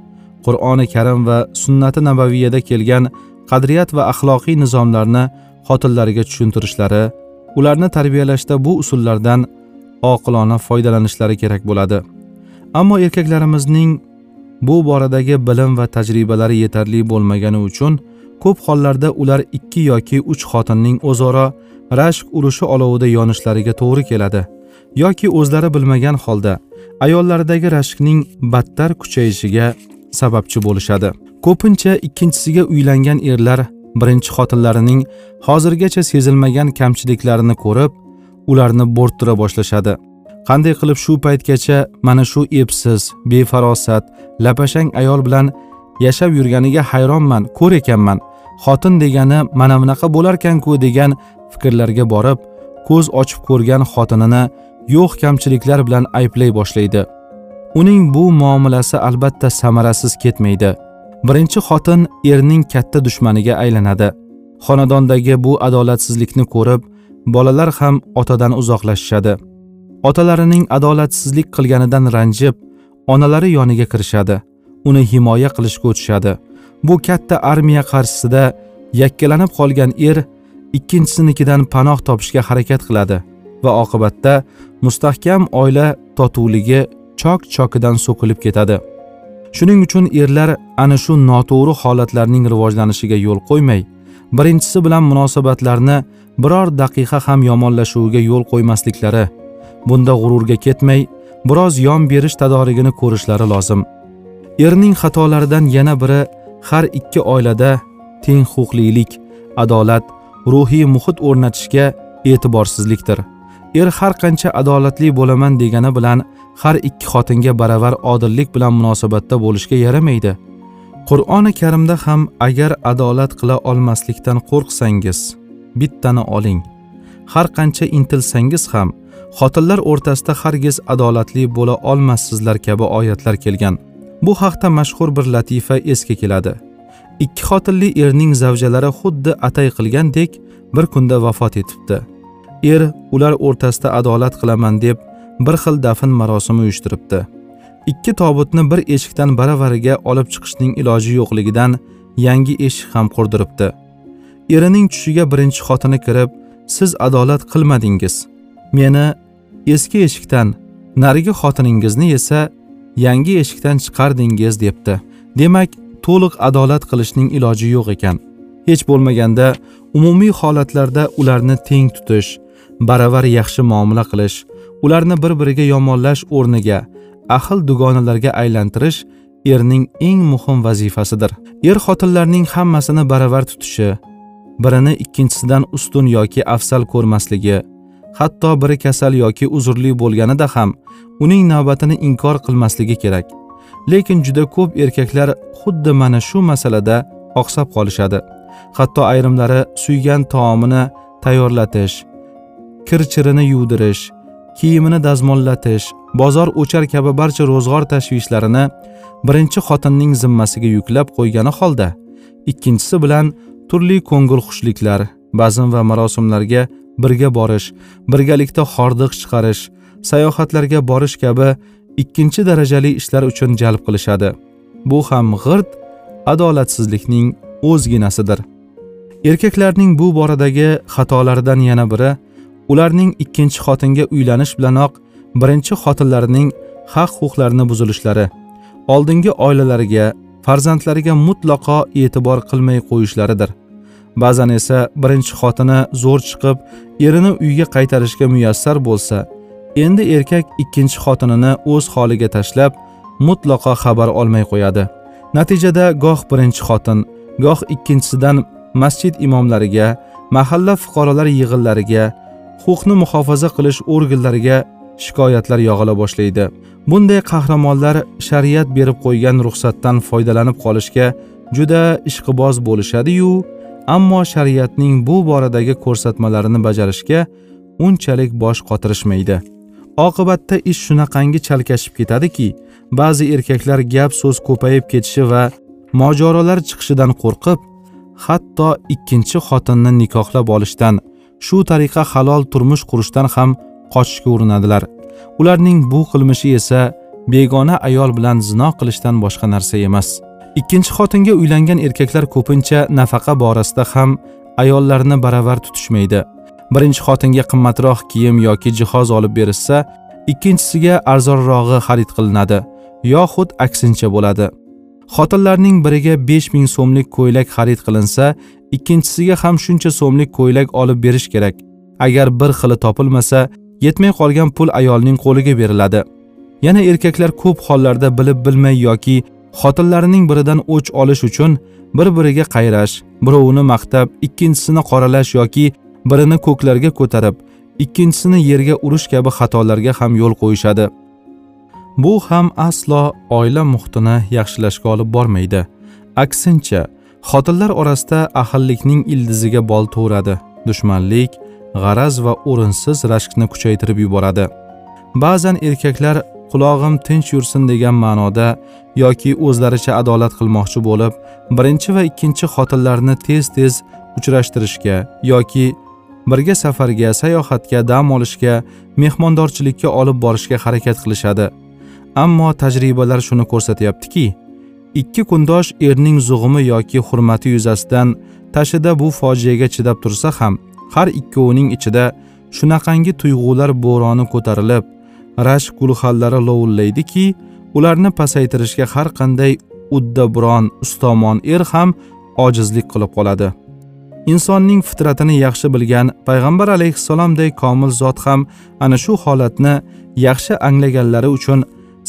qur'oni 0.46 0.86
karim 0.94 1.20
va 1.28 1.38
sunnati 1.62 2.00
nabaviyada 2.08 2.60
kelgan 2.68 3.04
qadriyat 3.50 3.90
va 3.96 4.02
axloqiy 4.12 4.56
nizomlarni 4.62 5.24
xotinlariga 5.68 6.22
tushuntirishlari 6.28 7.02
ularni 7.58 7.88
tarbiyalashda 7.96 8.54
bu 8.64 8.72
usullardan 8.82 9.40
oqilona 10.12 10.56
foydalanishlari 10.66 11.36
kerak 11.42 11.62
bo'ladi. 11.68 11.98
Ammo 12.80 12.98
erkaklarimizning 13.06 13.90
bu 14.62 14.76
boradagi 14.88 15.36
bilim 15.48 15.76
va 15.78 15.86
tajribalari 15.96 16.56
yetarli 16.64 17.00
bo'lmagani 17.10 17.60
uchun 17.68 17.98
ko'p 18.44 18.58
hollarda 18.66 19.08
ular 19.22 19.40
ikki 19.58 19.82
yoki 19.92 20.18
uch 20.32 20.42
xotinning 20.50 20.96
o'zaro 21.10 21.46
rashk 22.00 22.26
urushi 22.38 22.64
olovida 22.74 23.06
yonishlariga 23.16 23.72
to'g'ri 23.80 24.04
keladi 24.10 24.42
yoki 25.02 25.28
o'zlari 25.38 25.74
bilmagan 25.74 26.16
holda 26.24 26.58
ayollaridagi 27.00 27.70
rashkning 27.76 28.20
battar 28.52 28.90
kuchayishiga 28.94 29.66
sababchi 30.12 30.62
bo'lishadi. 30.66 31.08
Ko'pincha 31.46 31.92
ikkinchisiga 32.06 32.62
uylangan 32.64 33.18
erlar 33.32 33.60
birinchi 34.00 34.30
xotinlarining 34.36 35.00
hozirgacha 35.46 36.02
sezilmagan 36.10 36.68
kamchiliklarini 36.78 37.54
ko'rib 37.64 37.92
ularni 38.50 38.84
bo'rttira 38.96 39.34
boshlashadi. 39.42 39.92
Qanday 40.48 40.74
qilib 40.80 40.98
shu 41.04 41.12
paytgacha 41.24 41.78
mana 42.06 42.24
shu 42.30 42.40
epsiz 42.60 43.00
befarosat 43.30 44.04
lapashang 44.44 44.88
ayol 45.00 45.20
bilan 45.26 45.46
yashab 46.04 46.30
yurganiga 46.38 46.82
hayronman 46.90 47.42
ko'r 47.58 47.72
ekanman. 47.80 48.18
Xotin 48.64 48.94
degani 49.02 49.38
mana 49.60 49.76
bunaqa 49.82 50.06
bo'larkanku 50.16 50.80
degan 50.84 51.10
fikrlarga 51.52 52.04
borib 52.14 52.38
ko'z 52.88 53.06
ochib 53.20 53.40
ko'rgan 53.48 53.82
xotinini 53.92 54.42
yo'q 54.96 55.12
kamchiliklar 55.22 55.80
bilan 55.86 56.04
ayblay 56.18 56.50
boshlaydi. 56.58 57.02
Uning 57.80 58.02
bu 58.14 58.24
muomalasi 58.40 58.96
albatta 59.08 59.48
samarasiz 59.60 60.12
ketmaydi. 60.22 60.70
Birinchi 61.28 61.60
xotin 61.68 62.00
erning 62.32 62.62
katta 62.72 62.98
dushmaniga 63.06 63.54
aylanadi. 63.62 64.08
Xonadondagi 64.66 65.34
bu 65.44 65.52
adolatsizlikni 65.66 66.44
ko'rib 66.54 66.82
bolalar 67.34 67.70
ham 67.78 67.94
otadan 68.20 68.52
uzoqlashishadi. 68.60 69.32
Otalarining 70.08 70.64
adolatsizlik 70.76 71.48
qilganidan 71.56 72.04
ranjib 72.14 72.54
onalari 73.14 73.50
yoniga 73.58 73.86
kirishadi. 73.92 74.36
Uni 74.88 75.02
himoya 75.12 75.50
qilishga 75.56 75.86
o'tishadi. 75.92 76.32
Bu 76.86 76.94
katta 77.06 77.36
armiya 77.52 77.82
qarshisida 77.92 78.42
yakkalanib 79.02 79.50
qolgan 79.58 79.90
er 80.08 80.16
ikkinchisinikidan 80.78 81.64
panoh 81.74 81.98
topishga 82.06 82.42
harakat 82.48 82.82
qiladi 82.88 83.18
va 83.64 83.70
oqibatda 83.82 84.34
mustahkam 84.84 85.42
oila 85.62 85.86
totuvligi 86.18 86.80
chok 87.20 87.40
chokidan 87.54 87.96
so'kilib 88.06 88.38
ketadi. 88.44 88.76
Shuning 89.56 89.80
uchun 89.86 90.04
erlar 90.22 90.50
ana 90.82 90.96
shu 91.04 91.12
noto'g'ri 91.30 91.74
holatlarning 91.82 92.44
rivojlanishiga 92.52 93.18
yo'l 93.26 93.40
qo'ymay 93.50 93.80
birinchisi 94.38 94.78
bilan 94.84 95.04
munosabatlarni 95.10 95.98
biror 96.42 96.68
daqiqa 96.82 97.18
ham 97.26 97.40
yomonlashuviga 97.50 98.20
yo'l 98.30 98.44
qo'ymasliklari 98.52 99.24
bunda 99.88 100.12
g'ururga 100.22 100.56
ketmay 100.66 101.00
biroz 101.48 101.74
yon 101.86 102.02
berish 102.10 102.36
tadorigini 102.42 102.92
ko'rishlari 103.00 103.46
lozim. 103.54 103.80
Erning 104.58 104.94
xatolaridan 105.00 105.66
yana 105.76 105.94
biri 106.00 106.20
har 106.68 106.84
ikki 106.98 107.20
oilada 107.34 107.70
teng 108.24 108.42
huquqlilik 108.52 109.10
adolat 109.62 110.04
ruhiy 110.52 110.84
muhit 110.94 111.18
o'rnatishga 111.28 111.86
e'tiborsizlikdir. 112.30 113.18
Er 113.80 113.88
har 113.98 114.12
qancha 114.22 114.50
adolatli 114.60 115.08
bo'laman 115.18 115.58
degani 115.62 115.90
bilan 115.96 116.18
har 116.62 116.76
ikki 116.88 117.06
xotinga 117.12 117.52
baravar 117.60 117.94
odillik 118.12 118.48
bilan 118.54 118.72
munosabatda 118.78 119.36
bo'lishga 119.44 119.76
yaramaydi. 119.84 120.32
Qur'oni 121.08 121.52
karimda 121.60 121.96
ham 122.04 122.20
agar 122.46 122.72
adolat 122.92 123.32
qila 123.40 123.56
olmaslikdan 123.70 124.38
qo'rqsangiz 124.50 125.18
bittani 125.80 126.22
oling. 126.36 126.60
Har 127.32 127.46
qancha 127.56 127.84
intilsangiz 127.98 128.64
ham 128.72 128.88
xotinlar 129.38 129.80
o'rtasida 129.90 130.32
hargiz 130.42 130.76
adolatli 130.92 131.44
bo'la 131.56 131.74
olmassizlar 131.90 132.56
kabi 132.66 132.84
oyatlar 132.98 133.36
kelgan. 133.44 133.87
Bu 134.22 134.34
haqda 134.34 134.70
mashhur 134.70 135.16
bir 135.16 135.26
latifa 135.34 135.76
esga 135.78 136.14
keladi. 136.14 136.54
Ikki 137.24 137.42
xotinli 137.48 137.88
erning 138.02 138.32
zavjalari 138.42 138.90
xuddi 139.00 139.32
atay 139.48 139.68
qilgandek 139.76 140.30
bir 140.76 140.86
kunda 140.92 141.22
vafot 141.22 141.56
etibdi. 141.56 141.98
Er 142.72 142.82
ular 143.12 143.34
o'rtasida 143.46 143.88
adolat 143.98 144.34
qilaman 144.40 144.82
deb 144.82 144.98
bir 145.46 145.56
xil 145.62 145.82
dafn 145.82 146.10
marosimi 146.20 146.60
uyushtiribdi. 146.60 147.26
Ikki 147.86 148.12
tobutni 148.20 148.70
bir 148.70 148.80
eshikdan 148.94 149.30
baravariga 149.38 149.94
olib 150.10 150.28
chiqishning 150.34 150.72
iloji 150.80 151.12
yo'qligidan 151.20 151.78
yangi 152.26 152.54
eshik 152.66 152.94
ham 152.94 153.06
qurdiribdi. 153.16 153.68
Erining 154.54 154.86
tushiga 154.92 155.24
birinchi 155.32 155.60
xotini 155.68 155.98
kirib 156.06 156.30
siz 156.66 156.94
adolat 157.06 157.42
qilmadingiz. 157.52 158.14
Meni 158.72 159.06
eski 159.74 159.98
eshikdan 160.06 160.54
narigi 160.96 161.32
xotiningizni 161.40 162.12
esa 162.18 162.40
yangi 162.96 163.38
eshikdan 163.42 163.76
chiqardingiz 163.84 164.60
debdi. 164.60 165.00
Demak 165.38 165.70
to'liq 166.04 166.34
adolat 166.48 166.82
qilishning 166.90 167.28
iloji 167.36 167.68
yo'q 167.76 167.88
ekan. 167.94 168.16
Hech 168.68 168.82
bo'lmaganda 168.88 169.46
umumiy 169.96 170.32
holatlarda 170.40 171.08
ularni 171.20 171.56
teng 171.68 171.88
tutish 171.96 172.30
baravar 172.88 173.24
yaxshi 173.38 173.62
muomala 173.70 174.04
qilish 174.10 174.36
ularni 174.84 175.16
bir 175.22 175.32
biriga 175.40 175.64
yomonlash 175.74 176.22
o'rniga 176.36 176.78
ahil 177.36 177.58
dugonalarga 177.68 178.30
aylantirish 178.42 178.98
erning 179.46 179.84
eng 180.00 180.20
muhim 180.32 180.58
vazifasidir. 180.66 181.30
Er 181.70 181.78
xotinlarning 181.84 182.46
hammasini 182.54 183.04
baravar 183.12 183.44
tutishi 183.50 183.88
birini 184.64 184.92
ikkinchisidan 185.04 185.64
ustun 185.76 186.06
yoki 186.16 186.42
afzal 186.54 186.84
ko'rmasligi 186.92 187.56
hatto 188.18 188.50
biri 188.62 188.76
kasal 188.84 189.14
yoki 189.24 189.46
uzrli 189.58 189.92
bo'lganida 190.02 190.46
ham 190.54 190.70
uning 191.24 191.42
navbatini 191.52 191.96
inkor 192.08 192.36
qilmasligi 192.46 192.96
kerak. 193.02 193.26
Lekin 193.90 194.18
juda 194.26 194.44
ko'p 194.54 194.70
erkaklar 194.84 195.28
xuddi 195.60 195.92
mana 196.00 196.20
shu 196.28 196.38
masalada 196.50 196.96
oqsab 197.40 197.66
qolishadi. 197.76 198.18
Hatto 198.78 199.02
ayrimlari 199.12 199.60
suygan 199.84 200.22
taomini 200.32 200.82
tayyorlatish 201.22 201.94
kir 202.88 203.00
chirini 203.12 203.44
yuvdirish 203.52 204.02
kiyimini 204.58 204.98
dazmollatish 205.06 205.86
bozor 206.20 206.48
o'char 206.60 206.84
kabi 206.92 207.12
barcha 207.20 207.44
ro'zg'or 207.50 207.84
tashvishlarini 207.92 208.64
birinchi 209.28 209.60
xotinning 209.68 210.12
zimmasiga 210.22 210.68
yuklab 210.76 211.08
qo'ygani 211.16 211.52
holda 211.58 211.88
ikkinchisi 212.50 212.96
bilan 213.04 213.26
turli 213.70 213.98
ko'ngilxushliklar 214.10 215.00
bazm 215.40 215.68
va 215.74 215.82
marosimlarga 215.90 216.62
birga 217.02 217.28
borish 217.38 217.66
birgalikda 218.12 218.62
hordiq 218.74 219.12
chiqarish 219.20 219.62
sayohatlarga 220.10 220.80
borish 220.90 221.16
kabi 221.22 221.48
ikkinchi 222.02 222.46
darajali 222.50 222.90
ishlar 223.00 223.22
uchun 223.30 223.50
jalb 223.60 223.80
qilishadi. 223.86 224.28
Bu 224.90 224.98
ham 225.08 225.26
g'irt 225.44 225.70
adolatsizlikning 226.32 227.26
o'zginasidir. 227.70 228.40
Erkaklarning 229.30 229.90
bu 230.00 230.14
boradagi 230.18 230.68
xatolaridan 230.94 231.60
yana 231.70 231.84
biri 231.92 232.10
ularning 232.72 233.10
ikkinchi 233.24 233.58
xotinga 233.66 234.04
uylanish 234.16 234.52
bilanoq 234.58 234.92
birinchi 235.40 235.74
xotinlarining 235.82 236.48
haq 236.94 237.10
huquqlarini 237.20 237.64
buzilishlari 237.70 238.26
oldingi 238.94 239.30
oilalariga 239.46 240.06
farzandlariga 240.46 241.14
mutlaqo 241.28 241.78
e'tibor 242.02 242.38
qilmay 242.50 242.78
qo'yishlaridir. 242.90 243.50
Ba'zan 244.22 244.50
esa 244.58 244.78
birinchi 245.02 245.32
xotini 245.40 245.78
zo'r 246.02 246.20
chiqib 246.28 246.56
erini 247.06 247.32
uyga 247.46 247.66
qaytarishga 247.74 248.26
muyassar 248.34 248.76
bo'lsa 248.88 249.16
endi 249.84 250.02
erkak 250.16 250.46
ikkinchi 250.62 250.98
xotinini 251.04 251.52
o'z 251.72 251.84
holiga 251.94 252.28
tashlab 252.36 252.72
mutlaqo 253.26 253.72
xabar 253.82 254.08
olmay 254.20 254.44
qo'yadi. 254.52 254.84
Natijada 255.36 255.86
goh 256.04 256.20
birinchi 256.30 256.62
xotin 256.68 256.98
goh 257.44 257.60
ikkinchisidan 257.74 258.36
masjid 258.82 259.14
imomlariga 259.26 259.88
mahalla 260.36 260.74
fuqarolar 260.82 261.28
yig'inlariga 261.38 262.04
huquqni 262.64 262.94
muhofaza 263.02 263.48
qilish 263.56 263.80
organlariga 263.94 264.56
shikoyatlar 265.04 265.60
yog'ila 265.68 265.94
boshlaydi. 266.02 266.44
Bunday 266.90 267.20
qahramonlar 267.32 267.96
shariat 268.28 268.68
berib 268.76 268.98
qo'ygan 269.04 269.36
ruxsatdan 269.46 269.96
foydalanib 270.08 270.56
qolishga 270.64 271.06
juda 271.56 271.82
ishqiboz 272.10 272.56
bo'lishadi-yu, 272.68 273.30
ammo 273.94 274.20
shariatning 274.32 274.94
bu 275.08 275.16
boradagi 275.28 275.74
ko'rsatmalarini 275.84 276.60
bajarishga 276.66 277.20
unchalik 277.86 278.30
bosh 278.42 278.60
qotirishmaydi. 278.68 279.36
Oqibatda 280.06 280.56
ish 280.70 280.80
shunaqangi 280.86 281.40
chalkashib 281.46 281.94
ketadiki, 281.98 282.48
ba'zi 282.98 283.24
erkaklar 283.34 283.80
gap 283.94 284.12
so'z 284.20 284.36
ko'payib 284.48 284.84
ketishi 284.92 285.24
va 285.30 285.42
mojarolar 286.00 286.58
chiqishidan 286.68 287.12
qo'rqib, 287.22 287.58
hatto 288.26 288.68
ikkinchi 288.94 289.38
xotinni 289.48 289.92
nikohlab 290.02 290.46
olishdan, 290.56 290.94
shu 291.46 291.56
tariqa 291.70 292.02
halol 292.12 292.42
turmush 292.52 292.84
qurishdan 292.90 293.26
ham 293.34 293.50
qochishga 293.94 294.30
urinadilar. 294.36 294.84
ularning 295.38 295.90
bu 295.90 296.00
qilmishi 296.12 296.54
esa 296.58 296.80
begona 297.32 297.76
ayol 297.88 298.10
bilan 298.16 298.40
zino 298.48 298.68
qilishdan 298.78 299.20
boshqa 299.24 299.46
narsa 299.54 299.76
emas 299.88 300.08
ikkinchi 300.56 300.92
xotinga 300.96 301.32
uylangan 301.32 301.78
erkaklar 301.86 302.24
ko'pincha 302.34 302.86
nafaqa 302.98 303.34
borasida 303.40 303.84
ham 303.92 304.18
ayollarni 304.62 305.16
baravar 305.22 305.58
tutishmaydi. 305.64 306.20
Birinchi 306.74 307.00
xotinga 307.06 307.44
qimmatroq 307.50 307.98
kiyim 308.10 308.36
yoki 308.48 308.70
jihoz 308.78 309.10
olib 309.18 309.32
berishsa 309.38 309.76
ikkinchisiga 310.32 310.94
arzonrog'i 311.12 311.78
xarid 311.86 312.10
qilinadi 312.16 312.58
yoxud 313.14 313.48
aksincha 313.66 314.08
bo'ladi. 314.14 314.46
Xotinlarning 315.14 315.76
biriga 315.84 316.14
besh 316.28 316.48
ming 316.54 316.66
so'mlik 316.76 317.08
ko'ylak 317.16 317.48
xarid 317.56 317.80
qilinsa 317.86 318.34
ikkinchisiga 318.76 319.34
ham 319.42 319.56
shuncha 319.64 319.90
so'mlik 320.00 320.30
ko'ylak 320.38 320.68
olib 320.80 320.98
berish 321.04 321.28
kerak. 321.32 321.54
Agar 322.06 322.28
bir 322.40 322.50
xili 322.60 322.76
topilmasa 322.84 323.40
yetmay 323.86 324.12
qolgan 324.18 324.48
pul 324.56 324.68
ayolning 324.80 325.16
qo'liga 325.24 325.54
beriladi. 325.60 326.00
Yana 326.66 326.80
erkaklar 326.90 327.30
ko'p 327.42 327.58
hollarda 327.66 328.08
bilib 328.18 328.38
bilmay 328.46 328.76
yoki 328.88 329.16
xotinlarining 329.60 330.24
biridan 330.30 330.60
o'ch 330.74 330.90
olish 330.92 331.24
uchun 331.28 331.58
bir 331.98 332.08
biriga 332.16 332.44
qayrash 332.54 332.94
birovini 333.26 333.62
maqtab 333.72 334.08
ikkinchisini 334.26 334.82
qoralash 334.90 335.30
yoki 335.38 335.66
birini 336.10 336.38
ko'klarga 336.46 336.90
ko'tarib 337.00 337.36
ikkinchisini 337.84 338.38
yerga 338.50 338.74
urish 338.86 339.06
kabi 339.12 339.30
xatolarga 339.38 339.92
ham 339.98 340.12
yo'l 340.20 340.34
qo'yishadi. 340.42 340.86
Bu 342.02 342.20
ham 342.28 342.46
aslo 342.68 343.02
oila 343.38 343.62
muhitini 343.64 344.16
yaxshilashga 344.38 344.88
olib 344.94 345.08
bormaydi. 345.16 345.60
Aksincha 346.24 346.82
xotinlar 347.30 347.70
orasida 347.80 348.20
ahillikning 348.42 349.00
ildiziga 349.12 349.60
bol 349.70 349.86
to'radi 349.96 350.34
dushmanlik 350.68 351.30
g'araz 351.82 352.14
va 352.24 352.32
o'rinsiz 352.50 352.98
rashkni 353.12 353.46
kuchaytirib 353.52 353.98
yuboradi. 354.04 354.44
Ba'zan 355.22 355.56
erkaklar 355.68 356.16
qulog'im 356.52 356.94
tinch 357.06 357.32
yursin 357.34 357.68
degan 357.70 357.96
ma'noda 358.04 358.48
yoki 359.02 359.30
o'zlaricha 359.46 359.92
adolat 360.00 360.32
qilmoqchi 360.38 360.80
bo'lib 360.88 361.12
birinchi 361.56 361.90
va 361.96 362.02
ikkinchi 362.10 362.46
xotinlarni 362.54 363.14
tez 363.26 363.44
tez 363.56 363.72
uchrashtirishga 364.18 364.96
yoki 365.32 365.66
birga 366.30 366.54
safarga 366.62 367.10
sayohatga 367.20 367.80
dam 367.88 368.10
olishga 368.16 368.54
mehmondorchilikka 369.02 369.88
olib 370.00 370.16
borishga 370.24 370.56
harakat 370.64 370.96
qilishadi. 371.04 371.46
Ammo 372.24 372.48
tajribalar 372.62 373.20
shuni 373.28 373.44
ko'rsatyaptiki 373.52 374.26
ikki 375.00 375.22
kundosh 375.30 375.68
erning 375.88 376.18
zug'umi 376.28 376.62
yoki 376.72 376.98
hurmati 377.08 377.48
yuzasidan 377.56 378.08
tashida 378.54 378.98
bu 379.00 379.08
fojiaga 379.18 379.68
chidab 379.74 379.96
tursa 380.02 380.30
ham 380.38 380.54
har 380.94 381.08
ikkovining 381.20 381.68
ichida 381.76 382.04
shunaqangi 382.56 383.12
tuyg'ular 383.20 383.70
bo'roni 383.84 384.24
ko'tarilib 384.32 384.84
rashk 385.46 385.72
gulxanlari 385.80 386.40
lovullaydiki 386.48 387.26
ularni 387.76 388.10
pasaytirishga 388.20 388.86
har 388.94 389.08
qanday 389.18 389.52
uddaburon 389.96 390.64
ustomon 390.84 391.40
er 391.54 391.62
ham 391.72 391.94
ojizlik 392.44 392.86
qilib 392.92 393.10
qoladi. 393.16 393.48
Insonning 394.32 394.80
fitratini 394.88 395.36
yaxshi 395.46 395.68
bilgan 395.74 396.06
payg'ambar 396.28 396.68
alayhissalomdek 396.76 397.56
komil 397.62 397.90
zot 398.00 398.18
ham 398.26 398.40
ana 398.84 398.96
shu 399.04 399.12
holatni 399.24 399.74
yaxshi 400.26 400.54
anglaganlari 400.68 401.28
uchun 401.36 401.60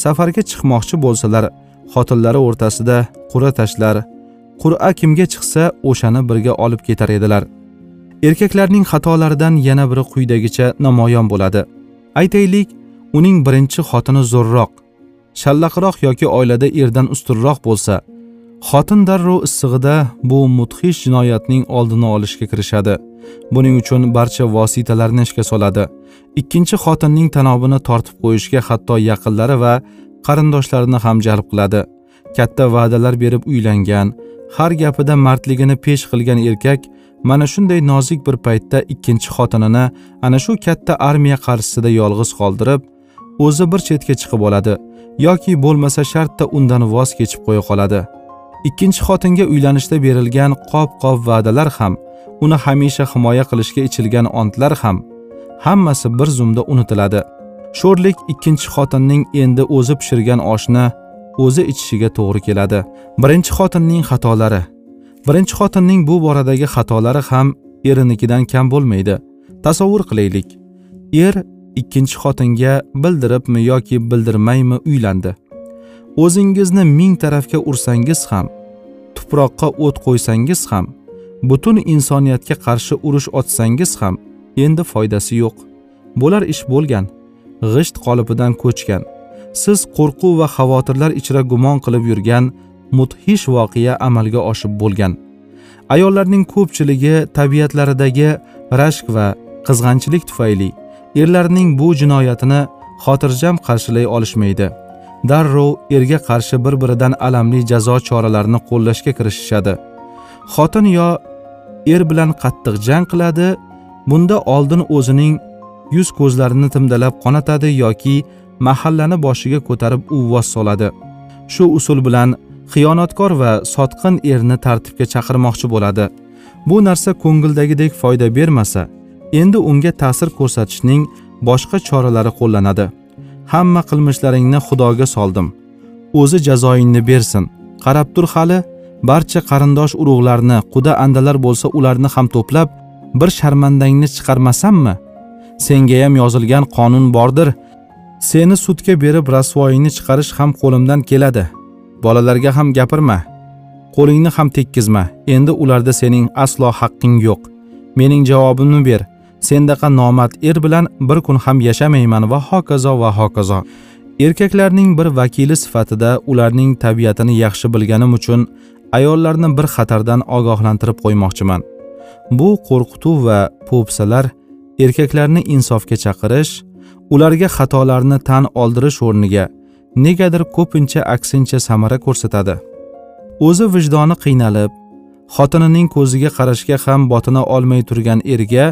safarga 0.04 0.42
chiqmoqchi 0.50 0.96
bo'lsalar 1.06 1.46
xotinlari 1.94 2.40
o'rtasida 2.48 2.98
qur'a 3.32 3.52
tashlar. 3.60 3.96
Qur'a 4.62 4.90
kimga 5.00 5.26
chiqsa 5.34 5.64
o'shani 5.90 6.22
birga 6.30 6.54
olib 6.66 6.82
ketar 6.88 7.10
edilar. 7.18 7.44
Erkaklarning 8.28 8.86
xatolaridan 8.92 9.54
yana 9.68 9.86
biri 9.92 10.04
quyidagicha 10.12 10.66
namoyon 10.86 11.26
bo'ladi. 11.32 11.62
Aytaylik 12.22 12.68
uning 13.18 13.38
birinchi 13.46 13.82
xotini 13.90 14.24
zo'rroq 14.34 14.72
shallaqroq 15.42 15.96
yoki 16.08 16.28
oilada 16.38 16.68
erdan 16.82 17.08
ustunroq 17.16 17.60
bo'lsa 17.68 17.96
xotin 18.70 19.02
darrov 19.08 19.44
issig'ida 19.48 19.96
bu 20.30 20.40
mudhish 20.58 20.98
jinoyatning 21.06 21.64
oldini 21.78 22.08
olishga 22.16 22.46
kirishadi. 22.52 22.96
Buning 23.54 23.76
uchun 23.82 24.02
barcha 24.18 24.46
vositalarni 24.56 25.22
ishga 25.28 25.44
soladi. 25.52 25.84
Ikkinchi 26.42 26.76
xotinning 26.84 27.30
tanobini 27.36 27.80
tortib 27.88 28.16
qo'yishga 28.24 28.62
hatto 28.68 28.96
yaqinlari 29.10 29.58
va 29.64 29.74
qarindoshlarini 30.28 31.00
ham 31.06 31.18
jalb 31.28 31.46
qiladi. 31.52 31.82
Katta 32.38 32.66
va'dalar 32.76 33.14
berib 33.24 33.44
uylangan 33.52 34.08
har 34.58 34.72
gapida 34.84 35.16
mardligini 35.26 35.76
pesh 35.86 36.04
qilgan 36.12 36.40
erkak 36.50 36.82
mana 37.30 37.46
shunday 37.54 37.80
nozik 37.92 38.20
bir 38.28 38.36
paytda 38.46 38.80
ikkinchi 38.94 39.30
xotinini 39.38 39.86
ana 40.26 40.40
shu 40.46 40.52
katta 40.66 40.94
armiya 41.10 41.38
qarshisida 41.46 41.90
yolg'iz 42.02 42.32
qoldirib 42.40 42.82
o'zi 43.46 43.66
bir 43.72 43.82
chetga 43.88 44.14
chiqib 44.22 44.42
oladi 44.48 44.74
yoki 45.20 45.52
bo'lmasa 45.64 46.04
shartta 46.14 46.46
undan 46.58 46.84
voz 46.94 47.10
kechib 47.20 47.42
qo'ya 47.48 47.64
qoladi. 47.70 48.00
Ikkinchi 48.70 49.02
xotinga 49.08 49.46
uylanishda 49.54 49.98
berilgan 50.06 50.52
qop 50.72 50.90
qop 51.02 51.18
va'dalar 51.28 51.70
ham 51.78 51.94
uni 52.44 52.58
hamisha 52.64 53.06
himoya 53.12 53.44
qilishga 53.50 53.82
ichilgan 53.88 54.26
ontlar 54.42 54.74
ham 54.82 54.98
hammasi 55.66 56.08
bir 56.20 56.30
zumda 56.38 56.62
unutiladi. 56.74 57.22
Sho'rlik 57.80 58.18
ikkinchi 58.34 58.68
xotinning 58.76 59.24
endi 59.44 59.64
o'zi 59.78 59.96
pishirgan 60.00 60.40
oshni 60.54 60.86
o'zi 61.44 61.64
ichishiga 61.72 62.10
to'g'ri 62.18 62.42
keladi. 62.48 62.80
Birinchi 63.24 63.52
xotinning 63.58 64.04
xatolari. 64.10 64.62
Birinchi 65.28 65.54
xotinning 65.60 66.02
bu 66.10 66.16
boradagi 66.26 66.68
xatolari 66.76 67.22
ham 67.30 67.48
erinikidan 67.90 68.44
kam 68.52 68.66
bo'lmaydi. 68.74 69.16
Tasavvur 69.66 70.04
qilaylik. 70.10 70.48
Er 71.26 71.36
ikkinchi 71.82 72.16
xotinga 72.22 72.74
bildiribmi 73.04 73.62
yoki 73.72 73.98
bildirmaymi 74.12 74.78
uylandi. 74.90 75.32
O'zingizni 76.24 76.84
ming 76.98 77.14
tarafga 77.24 77.60
ursangiz 77.70 78.22
ham 78.32 78.48
tuproqqa 79.16 79.68
o't 79.86 79.98
qo'ysangiz 80.06 80.62
ham 80.72 80.86
butun 81.50 81.78
insoniyatga 81.94 82.56
qarshi 82.66 82.96
urush 83.08 83.28
ochsangiz 83.40 83.92
ham 84.02 84.16
endi 84.66 84.84
foydasi 84.92 85.34
yo'q. 85.44 85.56
Bo'lar 86.22 86.44
ish 86.54 86.64
bo'lgan 86.72 87.06
g'isht 87.74 87.96
qolipidan 88.06 88.54
ko'chgan 88.64 89.04
siz 89.62 89.80
qo'rquv 89.98 90.34
va 90.42 90.48
xavotirlar 90.56 91.12
ichra 91.20 91.42
gumon 91.52 91.78
qilib 91.86 92.04
yurgan 92.12 92.46
mudhish 92.98 93.46
voqea 93.56 93.94
amalga 94.08 94.42
oshib 94.52 94.74
bo'lgan. 94.82 95.14
Ayollarning 95.96 96.44
ko'pchiligi 96.54 97.16
tabiatlaridagi 97.38 98.30
rashk 98.82 99.06
va 99.16 99.28
qizg'anchilik 99.68 100.24
tufayli 100.30 100.70
erlarning 101.16 101.80
bu 101.80 101.96
jinoyatini 101.96 102.68
xotirjam 103.06 103.58
qarshilay 103.68 104.08
olishmaydi. 104.08 104.70
Darrov 105.30 105.76
erga 105.92 106.20
qarshi 106.30 106.66
bir 106.66 106.82
biridan 106.82 107.14
alamli 107.28 107.62
jazo 107.72 108.00
choralarini 108.08 108.60
qo'llashga 108.70 109.12
kirishishadi. 109.18 109.74
Xotin 110.54 110.86
yo 110.98 111.10
er 111.94 112.02
bilan 112.10 112.30
qattiq 112.42 112.76
jang 112.88 113.06
qiladi 113.12 113.48
bunda 114.10 114.38
oldin 114.56 114.82
o'zining 114.96 115.36
yuz 115.96 116.10
ko'zlarini 116.20 116.70
timdalab 116.76 117.14
qonatadi 117.24 117.70
yoki 117.84 118.16
mahallani 118.68 119.18
boshiga 119.26 119.60
ko'tarib 119.68 120.02
uvvos 120.18 120.48
soladi. 120.56 120.90
Shu 121.54 121.64
usul 121.78 122.00
bilan 122.08 122.30
xiyonatkor 122.74 123.32
va 123.42 123.52
sotqin 123.74 124.16
erni 124.34 124.58
tartibga 124.66 125.06
chaqirmoqchi 125.14 125.68
bo'ladi. 125.74 126.06
Bu 126.70 126.78
narsa 126.88 127.12
ko'ngildagidek 127.24 127.92
foyda 128.02 128.28
bermasa 128.38 128.82
endi 129.34 129.58
unga 129.58 129.92
ta'sir 130.02 130.30
ko'rsatishning 130.38 131.04
boshqa 131.48 131.78
choralari 131.88 132.32
qo'llanadi. 132.40 132.86
Hamma 133.54 133.82
qilmishlaringni 133.90 134.60
xudoga 134.68 135.06
soldim. 135.16 135.48
O'zi 136.20 136.38
jazoingni 136.48 137.02
bersin. 137.10 137.44
Qarab 137.84 138.08
tur 138.16 138.26
hali 138.34 138.60
barcha 139.10 139.42
qarindosh 139.50 139.94
urug'larni 140.02 140.58
quda 140.74 140.94
andalar 141.04 141.38
bo'lsa 141.46 141.68
ularni 141.78 142.10
ham 142.16 142.28
to'plab 142.36 142.70
bir 143.20 143.30
sharmandangni 143.40 144.08
chiqarmasammi? 144.16 144.94
Sengayam 145.66 146.14
yozilgan 146.22 146.66
qonun 146.76 147.06
bordir. 147.18 147.50
Seni 148.30 148.56
sudga 148.66 148.94
berib 149.04 149.26
rasvoyingni 149.36 149.92
chiqarish 149.98 150.32
ham 150.38 150.52
qo'limdan 150.62 151.02
keladi. 151.10 151.44
Bolalarga 152.04 152.52
ham 152.58 152.68
gapirma. 152.78 153.18
Qo'lingni 153.96 154.32
ham 154.36 154.48
tekkizma. 154.58 155.04
Endi 155.36 155.52
ularda 155.64 155.94
sening 156.02 156.26
aslo 156.44 156.70
haqqing 156.80 157.16
yo'q. 157.28 157.42
Mening 158.00 158.24
javobimni 158.30 158.82
ber. 158.90 159.02
Sendaqa 159.42 159.90
nomard 159.90 160.34
er 160.44 160.58
bilan 160.64 160.88
bir 161.00 161.22
kun 161.22 161.38
ham 161.44 161.62
yashamayman 161.62 162.30
va 162.32 162.40
hokazo 162.50 163.00
va 163.00 163.10
hokazo. 163.20 163.60
Erkaklarning 164.20 164.98
bir 164.98 165.06
vakili 165.06 165.56
sifatida 165.56 166.20
ularning 166.28 166.72
tabiatini 166.84 167.38
yaxshi 167.44 167.74
bilganim 167.74 168.14
uchun 168.14 168.48
ayollarni 168.98 169.50
bir 169.58 169.68
xatardan 169.76 170.22
ogohlantirib 170.38 170.98
qo'ymoqchiman. 171.04 171.62
Bu 172.32 172.50
qo'rqituv 172.68 173.18
va 173.28 173.40
po'pisalar 173.70 174.26
erkaklarni 174.86 175.42
insofga 175.56 175.96
chaqirish 176.04 176.54
ularga 177.14 177.48
xatolarni 177.58 178.20
tan 178.30 178.44
oldirish 178.62 179.00
o'rniga 179.08 179.46
negadir 180.06 180.44
ko'pincha 180.56 181.02
aksincha 181.16 181.60
samara 181.68 181.98
ko'rsatadi. 182.06 182.56
O'zi 183.48 183.66
vijdoni 183.76 184.16
qiynalib 184.24 184.72
xotinining 185.36 185.88
ko'ziga 185.96 186.30
qarashga 186.38 186.78
ham 186.86 187.02
botina 187.14 187.42
olmay 187.56 187.82
turgan 187.90 188.20
erga 188.36 188.66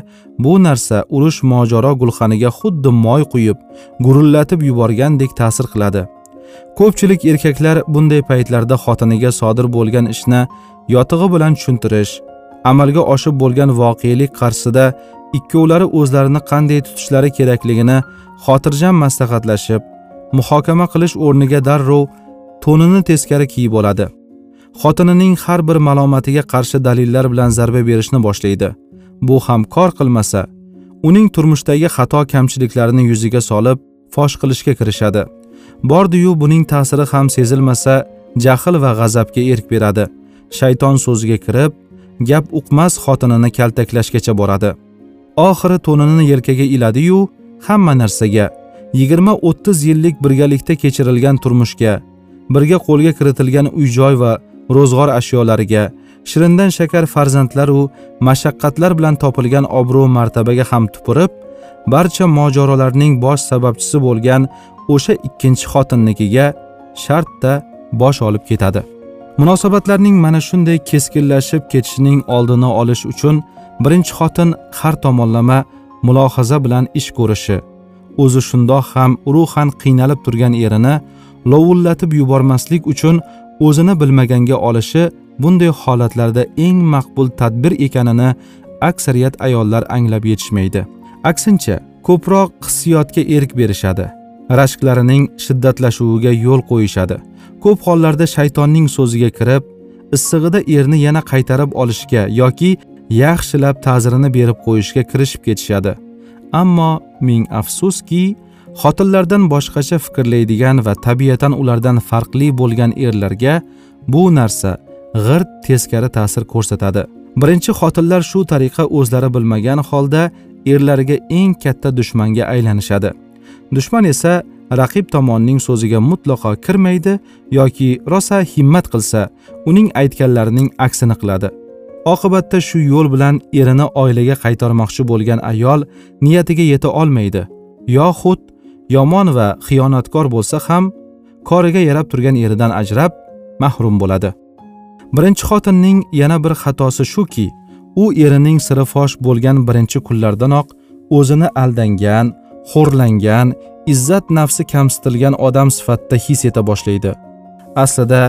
bu 0.44 0.54
narsa 0.68 0.98
urush 1.16 1.40
mojaro 1.52 1.92
gulxaniga 2.02 2.52
xuddi 2.60 2.92
moy 3.06 3.24
quyib 3.34 3.58
gurullatib 4.06 4.62
yuborgandek 4.70 5.32
ta'sir 5.40 5.66
qiladi. 5.74 6.02
Ko'pchilik 6.78 7.22
erkaklar 7.32 7.78
bunday 7.94 8.22
paytlarda 8.30 8.76
xotiniga 8.86 9.32
sodir 9.40 9.68
bo'lgan 9.76 10.06
ishni 10.14 10.42
yotig'i 10.96 11.28
bilan 11.34 11.54
tushuntirish 11.58 12.14
amalga 12.72 13.02
oshib 13.14 13.36
bo'lgan 13.42 13.70
voqelik 13.82 14.32
qarshisida 14.42 14.86
ikkovlari 15.38 15.88
o'zlarini 16.00 16.42
qanday 16.52 16.80
tutishlari 16.88 17.30
kerakligini 17.38 17.98
xotirjam 18.46 18.96
maslahatlashib 19.04 19.82
muhokama 20.38 20.86
qilish 20.94 21.16
o'rniga 21.26 21.60
darrov 21.70 22.04
to'nini 22.64 23.02
teskari 23.10 23.48
kiyib 23.54 23.74
oladi. 23.82 24.06
Xotinining 24.82 25.36
har 25.46 25.62
bir 25.68 25.78
malomatiga 25.88 26.44
qarshi 26.54 26.78
dalillar 26.88 27.26
bilan 27.32 27.50
zarba 27.58 27.82
berishni 27.90 28.20
boshlaydi. 28.28 28.70
Bu 29.28 29.40
ham 29.46 29.64
kor 29.64 29.90
qilmasa 30.00 30.42
uning 31.10 31.28
turmushdagi 31.36 31.88
xato 31.96 32.22
kamchiliklarini 32.34 33.04
yuziga 33.10 33.42
solib 33.50 33.78
fosh 34.16 34.36
qilishga 34.42 34.74
kirishadi. 34.80 35.24
Bordiyu 35.90 36.32
buning 36.42 36.64
ta'siri 36.72 37.06
ham 37.12 37.28
sezilmasa 37.36 37.94
jahl 38.46 38.76
va 38.84 38.92
g'azabga 39.00 39.42
erk 39.54 39.66
beradi. 39.72 40.06
Shayton 40.58 40.96
so'ziga 41.06 41.38
kirib 41.46 41.72
gap 42.30 42.46
uqmas 42.60 42.94
xotinini 43.04 43.50
kaltaklashgacha 43.58 44.34
boradi. 44.42 44.72
Oxiri 45.50 45.78
to'nini 45.86 46.24
yelkaga 46.32 46.66
iladiyu 46.76 47.20
hamma 47.68 47.94
narsaga 48.02 48.46
yigirma 49.00 49.34
o'ttiz 49.48 49.78
yillik 49.90 50.16
birgalikda 50.24 50.74
kechirilgan 50.82 51.36
turmushga 51.44 51.94
birga 52.56 52.78
qo'lga 52.88 53.12
kiritilgan 53.18 53.68
uy 53.80 53.88
joy 53.98 54.16
va 54.22 54.32
ro'zg'or 54.76 55.10
ashyolariga 55.20 55.84
shirindan 56.30 56.70
shakar 56.78 57.06
farzandlaru 57.14 57.82
mashaqqatlar 58.28 58.92
bilan 59.00 59.16
topilgan 59.24 59.66
obro' 59.80 60.08
martabaga 60.18 60.66
ham 60.72 60.84
tupurib 60.94 61.32
barcha 61.94 62.26
mojarolarning 62.40 63.14
bosh 63.26 63.42
sababchisi 63.52 63.98
bo'lgan 64.06 64.42
o'sha 64.94 65.14
ikkinchi 65.28 65.66
xotinnikiga 65.74 66.46
shartta 67.04 67.52
bosh 68.02 68.20
olib 68.28 68.44
ketadi. 68.50 68.82
Munosabatlarning 69.42 70.16
mana 70.26 70.40
shunday 70.48 70.78
keskinlashib 70.90 71.64
ketishining 71.72 72.20
oldini 72.36 72.70
olish 72.82 73.04
uchun 73.12 73.36
birinchi 73.84 74.12
xotin 74.20 74.50
har 74.80 74.96
tomonlama 75.04 75.60
mulohaza 76.08 76.58
bilan 76.66 76.86
ish 77.00 77.10
ko'rishi 77.18 77.58
o'zi 78.24 78.42
shundoq 78.50 78.86
ham 78.96 79.12
ruhan 79.36 79.70
qiynalib 79.82 80.20
turgan 80.26 80.54
erini 80.66 80.96
lovullatib 81.52 82.12
yubormaslik 82.20 82.84
uchun 82.94 83.16
o'zini 83.60 84.00
bilmaganga 84.00 84.58
olishi 84.70 85.04
bunday 85.40 85.72
holatlarda 85.82 86.44
eng 86.58 86.80
maqbul 86.94 87.28
tadbir 87.40 87.74
ekanini 87.86 88.30
aksariyat 88.82 89.42
ayollar 89.42 89.84
anglab 89.90 90.26
yetishmaydi. 90.26 90.86
Aksincha 91.24 91.80
ko'proq 92.08 92.52
hissiyotga 92.66 93.22
erk 93.36 93.52
berishadi. 93.60 94.06
Rashklarining 94.60 95.24
shiddatlashuviga 95.46 96.32
yo'l 96.46 96.62
qo'yishadi. 96.72 97.18
Ko'p 97.64 97.80
hollarda 97.88 98.26
shaytonning 98.36 98.88
so'ziga 98.98 99.30
kirib 99.40 99.64
issig'ida 100.16 100.60
erni 100.76 100.98
yana 101.08 101.22
qaytarib 101.32 101.72
olishga 101.82 102.24
yoki 102.42 102.72
yaxshilab 103.24 103.82
ta'zirini 103.86 104.30
berib 104.38 104.58
qo'yishga 104.66 105.04
kirishib 105.12 105.42
ketishadi. 105.48 105.94
Ammo 106.62 106.92
ming 107.28 107.44
afsuski 107.60 108.24
xotinlardan 108.82 109.44
boshqacha 109.54 109.98
fikrlaydigan 110.06 110.78
va 110.86 110.94
tabiatan 111.06 111.54
ulardan 111.62 111.98
farqli 112.10 112.48
bo'lgan 112.60 112.92
erlarga 113.06 113.54
bu 114.14 114.24
narsa 114.38 114.72
g'irt 115.26 115.50
teskari 115.68 116.10
ta'sir 116.18 116.44
ko'rsatadi. 116.54 117.04
Birinchi 117.42 117.72
xotinlar 117.80 118.22
shu 118.32 118.40
tariqa 118.52 118.84
o'zlari 118.98 119.30
bilmagan 119.36 119.80
holda 119.90 120.24
erlariga 120.74 121.18
eng 121.40 121.54
katta 121.64 121.90
dushmanga 121.98 122.44
aylanishadi. 122.54 123.10
Dushman 123.76 124.06
esa 124.14 124.34
raqib 124.82 125.06
tomonning 125.16 125.60
so'ziga 125.68 126.00
mutlaqo 126.12 126.52
kirmaydi 126.66 127.14
yoki 127.60 127.90
rosa 128.12 128.38
himmat 128.54 128.86
qilsa 128.94 129.22
uning 129.70 129.88
aytganlarining 130.02 130.70
aksini 130.86 131.16
qiladi. 131.22 131.50
Oqibatda 132.14 132.58
shu 132.68 132.78
yo'l 132.94 133.08
bilan 133.14 133.36
erini 133.60 133.86
oilaga 134.04 134.36
qaytarmoqchi 134.44 135.02
bo'lgan 135.12 135.40
ayol 135.52 135.80
niyatiga 136.26 136.66
yeta 136.74 136.90
olmaydi 137.02 137.42
yoxud 137.88 138.40
yomon 138.96 139.28
va 139.38 139.48
xiyonatkor 139.68 140.26
bo'lsa 140.36 140.58
ham 140.68 140.92
koriga 141.50 141.82
yarab 141.90 142.08
turgan 142.12 142.36
eridan 142.46 142.72
ajrab 142.82 143.12
mahrum 143.64 143.96
bo'ladi. 144.02 144.30
Birinchi 145.16 145.44
xotinning 145.50 146.00
yana 146.22 146.38
bir 146.44 146.54
xatosi 146.64 147.04
shuki 147.14 147.48
u 148.02 148.06
erining 148.24 148.60
siri 148.68 148.86
fosh 148.94 149.14
bo'lgan 149.26 149.58
birinchi 149.68 150.00
kunlardanoq 150.08 150.68
o'zini 151.18 151.48
aldangan 151.62 152.28
xo'rlangan 152.72 153.48
izzat 153.94 154.26
nafsi 154.38 154.64
kamsitilgan 154.74 155.34
odam 155.48 155.70
sifatida 155.78 156.18
his 156.26 156.46
eta 156.50 156.62
boshlaydi. 156.70 157.12
Aslida 157.84 158.22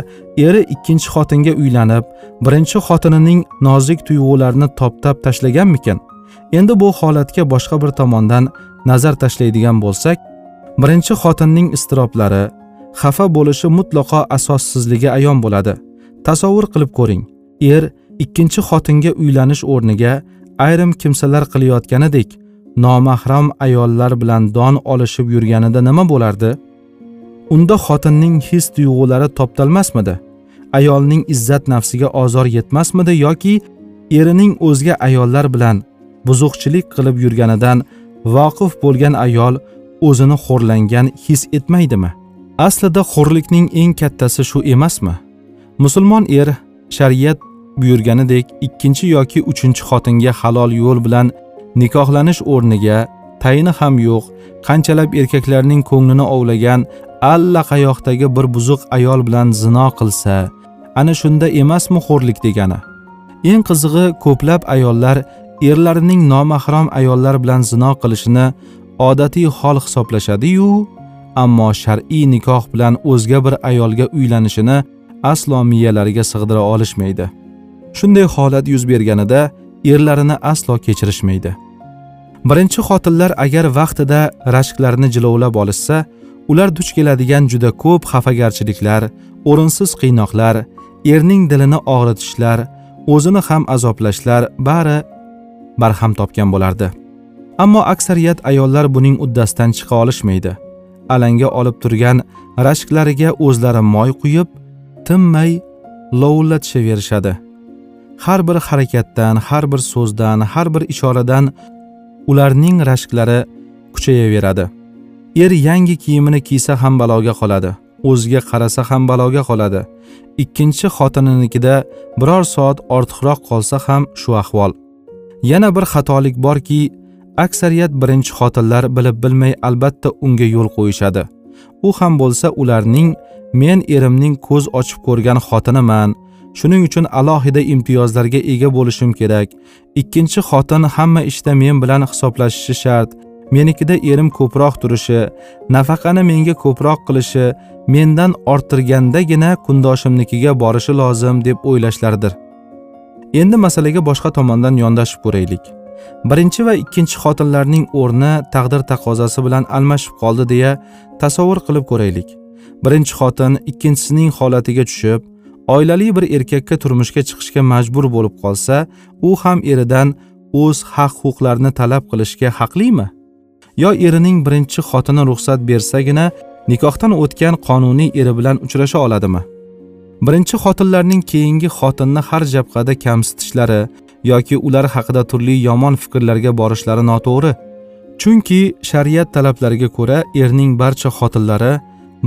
eri 0.47 0.63
ikkinchi 0.75 1.09
xotinga 1.15 1.53
uylanib 1.63 2.05
birinchi 2.45 2.79
xotinining 2.87 3.41
nozik 3.67 4.01
tuyg'ularini 4.09 4.69
toptab 4.81 5.17
tashlaganmikin 5.25 5.99
endi 6.59 6.75
bu 6.81 6.89
holatga 6.99 7.43
boshqa 7.53 7.77
bir 7.83 7.91
tomondan 8.01 8.45
nazar 8.91 9.15
tashlaydigan 9.23 9.77
bo'lsak 9.85 10.19
birinchi 10.83 11.15
xotinning 11.23 11.69
iztiroblari 11.77 12.45
xafa 13.01 13.27
bo'lishi 13.37 13.69
mutlaqo 13.79 14.21
asossizligi 14.37 15.09
ayon 15.19 15.39
bo'ladi. 15.45 15.75
Tasavvur 16.27 16.67
qilib 16.73 16.91
ko'ring 16.99 17.23
er 17.75 17.83
ikkinchi 18.25 18.61
xotinga 18.69 19.13
uylanish 19.23 19.63
o'rniga 19.73 20.13
ayrim 20.67 20.93
kimsalar 21.01 21.45
qilayotganidek 21.53 22.29
nomahram 22.85 23.47
ayollar 23.67 24.13
bilan 24.23 24.43
don 24.57 24.75
olishib 24.93 25.27
yurganida 25.35 25.81
nima 25.89 26.05
bo'lardi? 26.13 26.51
Unda 27.55 27.77
xotinning 27.87 28.37
his 28.49 28.65
tuyg'ulari 28.77 29.29
toptalmasmidi? 29.39 30.15
Ayolning 30.79 31.23
izzat 31.35 31.65
nafsiga 31.75 32.09
ozor 32.23 32.47
yetmasmidi 32.57 33.15
yoki 33.27 33.55
erining 34.19 34.53
o'zga 34.69 34.95
ayollar 35.07 35.47
bilan 35.55 35.77
buzuqchilik 36.27 36.87
qilib 36.95 37.17
yurganidan 37.25 37.79
voqif 38.37 38.73
bo'lgan 38.83 39.15
ayol 39.27 39.55
o'zini 40.01 40.37
xo'rlangan 40.45 41.07
his 41.25 41.43
etmaydimi? 41.53 42.11
Aslida 42.67 43.03
xo'rlikning 43.13 43.67
eng 43.81 43.93
kattasi 44.01 44.45
shu 44.51 44.59
emasmi? 44.75 45.15
Musulmon 45.79 46.25
er 46.39 46.49
shariat 46.97 47.39
buyurganidek 47.81 48.47
ikkinchi 48.67 49.07
yoki 49.17 49.43
uchinchi 49.51 49.83
xotinga 49.89 50.33
halol 50.41 50.73
yo'l 50.83 50.99
bilan 51.07 51.31
nikohlanish 51.81 52.41
o'rniga 52.53 52.99
tayini 53.43 53.73
ham 53.79 53.99
yo'q 54.09 54.25
qanchalab 54.67 55.15
erkaklarning 55.21 55.83
ko'nglini 55.91 56.25
ovlagan 56.35 56.81
allaqayoqdagi 57.33 58.27
bir 58.37 58.47
buzuq 58.55 58.81
ayol 58.97 59.21
bilan 59.29 59.49
zino 59.63 59.87
qilsa 59.99 60.37
ana 61.01 61.15
shunda 61.21 61.47
emasmi 61.63 62.01
xo'rlik 62.07 62.39
degani? 62.47 62.79
Eng 63.51 63.63
qizig'i 63.69 64.07
ko'plab 64.25 64.63
ayollar 64.75 65.17
erlarining 65.71 66.21
nomahram 66.33 66.87
ayollar 66.99 67.35
bilan 67.43 67.63
zino 67.71 67.91
qilishini 68.03 68.47
odatiy 68.99 69.47
hol 69.47 69.79
hisoblashadi-yu, 69.85 70.87
ammo 71.37 71.69
shar'iy 71.83 72.25
nikoh 72.35 72.65
bilan 72.73 72.95
o'zga 73.11 73.39
bir 73.45 73.55
ayolga 73.71 74.07
uylanishini 74.19 74.79
aslo 75.23 75.65
miyalariga 75.71 76.25
sig'dira 76.33 76.63
olishmaydi. 76.73 77.31
Shunday 77.99 78.27
holat 78.35 78.69
yuz 78.69 78.89
berganida 78.91 79.41
erlarini 79.93 80.37
aslo 80.53 80.75
kechirishmaydi. 80.87 81.51
Birinchi 82.49 82.81
xotinlar 82.89 83.33
agar 83.45 83.67
vaqtida 83.79 84.21
rashklarini 84.55 85.09
jilovlab 85.15 85.55
olishsa, 85.63 86.05
ular 86.51 86.69
duch 86.77 86.91
keladigan 86.97 87.45
juda 87.53 87.71
ko'p 87.83 88.03
xafagarchiliklar, 88.13 89.03
o'rinsiz 89.51 89.91
qiynoqlar, 90.01 90.57
erning 91.15 91.43
dilini 91.51 91.79
og'ritishlar, 91.95 92.59
o'zini 93.15 93.43
ham 93.49 93.63
azoblashlar 93.75 94.43
bari 94.69 94.99
barham 95.83 96.13
topgan 96.21 96.49
bo'lardi. 96.55 96.89
Ammo 97.59 97.81
aksariyat 97.93 98.39
ayollar 98.51 98.87
buning 98.95 99.17
uddasidan 99.25 99.71
chiqa 99.79 99.95
olishmaydi. 100.03 100.53
Alanga 101.15 101.49
olib 101.61 101.77
turgan 101.83 102.23
rashklariga 102.67 103.31
o'zlari 103.47 103.83
moy 103.95 104.11
quyib 104.23 104.49
tinmay 105.07 105.61
lovullatishaverishadi 106.21 107.33
har 108.25 108.41
bir 108.49 108.57
harakatdan 108.69 109.37
har 109.37 109.65
bir 109.73 109.79
so'zdan 109.79 110.41
har 110.41 110.75
bir 110.75 110.83
ishoradan 110.93 111.53
ularning 112.31 112.87
rashklari 112.91 113.39
kuchayaveradi. 113.95 114.65
Er 115.37 115.51
yangi 115.51 115.97
kiyimini 115.97 116.41
kiysa 116.49 116.83
ham 116.83 116.99
baloga 116.99 117.35
qoladi 117.41 117.71
o'ziga 118.11 118.41
qarasa 118.51 118.83
ham 118.91 119.09
baloga 119.09 119.43
qoladi. 119.51 119.81
Ikkinchi 120.43 120.87
xotininikida 120.97 121.75
biror 122.21 122.45
soat 122.55 122.79
ortiqroq 122.97 123.41
qolsa 123.49 123.77
ham 123.87 124.03
shu 124.21 124.31
ahvol. 124.43 124.73
Yana 125.51 125.69
bir 125.77 125.85
xatolik 125.93 126.37
borki 126.47 126.81
aksariyat 127.45 127.93
birinchi 128.03 128.33
xotinlar 128.39 128.85
bilib 128.97 129.17
bilmay 129.25 129.53
albatta 129.69 130.09
unga 130.21 130.47
yo'l 130.55 130.69
qo'yishadi. 130.77 131.23
U 131.89 131.93
ham 131.99 132.19
bo'lsa 132.23 132.49
ularning 132.61 133.11
men 133.61 133.83
erimning 133.97 134.35
ko'z 134.49 134.65
ochib 134.81 135.01
ko'rgan 135.07 135.39
xotiniman. 135.49 136.11
Shuning 136.59 136.83
uchun 136.89 137.07
alohida 137.21 137.63
imtiyozlarga 137.75 138.41
ega 138.53 138.69
bo'lishim 138.77 139.13
kerak. 139.21 139.49
Ikkinchi 140.01 140.41
xotin 140.49 140.83
hamma 140.95 141.23
ishda 141.31 141.55
men 141.63 141.83
bilan 141.83 142.03
hisoblashishi 142.11 142.75
shart. 142.83 143.11
Menikida 143.55 143.95
erim 144.11 144.29
ko'proq 144.39 144.75
turishi 144.83 145.21
nafaqani 145.75 146.23
menga 146.31 146.55
ko'proq 146.65 147.01
qilishi 147.09 147.47
mendan 147.95 148.33
orttirgandagina 148.53 149.51
kundoshimnikiga 149.67 150.53
borishi 150.63 150.93
lozim 151.01 151.45
deb 151.49 151.59
o'ylashlardir. 151.71 152.33
Endi 153.41 153.57
masalaga 153.65 154.01
boshqa 154.11 154.31
tomondan 154.37 154.75
yondashib 154.85 155.21
ko'raylik. 155.25 155.78
Birinchi 156.31 156.67
va 156.67 156.75
ikkinchi 156.83 157.17
xotinlarning 157.23 157.85
o'rni 158.01 158.33
taqdir 158.55 158.83
taqozosi 158.91 159.41
bilan 159.47 159.65
almashib 159.77 160.15
qoldi 160.23 160.45
deya 160.53 160.73
tasavvur 161.23 161.59
qilib 161.67 161.85
ko'raylik. 161.91 162.29
Birinchi 162.85 163.13
xotin 163.21 163.53
ikkinchisining 163.71 164.31
holatiga 164.39 164.85
tushib 164.91 165.21
oilali 165.75 166.09
bir 166.17 166.25
erkakka 166.37 166.77
turmushga 166.83 167.23
chiqishga 167.29 167.63
majbur 167.73 168.05
bo'lib 168.15 168.35
qolsa 168.43 168.77
u 169.29 169.31
ham 169.43 169.59
eridan 169.73 170.09
o'z 170.63 170.79
haq 170.95 171.13
huquqlarini 171.23 171.71
talab 171.81 172.05
qilishga 172.11 172.49
haqlimi? 172.59 173.07
Yo 173.83 173.91
erining 174.07 174.39
birinchi 174.47 174.81
xotini 174.91 175.23
ruxsat 175.31 175.61
bersagina 175.71 176.27
nikohdan 176.73 177.13
o'tgan 177.23 177.55
qonuniy 177.67 178.11
eri 178.21 178.33
bilan 178.39 178.57
uchrasha 178.67 178.99
oladimi? 179.07 179.43
Birinchi 180.27 180.57
xotinlarning 180.65 181.23
keyingi 181.33 181.69
xotinni 181.79 182.23
har 182.29 182.43
jabhada 182.55 182.95
kamsitishlari 183.05 183.81
yoki 184.25 184.57
ular 184.57 184.87
haqida 184.95 185.23
turli 185.31 185.57
yomon 185.63 185.97
fikrlarga 186.03 186.53
borishlari 186.61 187.05
noto'g'ri. 187.11 187.53
Chunki 188.21 188.61
shariat 188.91 189.33
talablariga 189.35 189.89
ko'ra 189.97 190.23
erning 190.35 190.73
barcha 190.79 191.11
xotinlari 191.19 191.73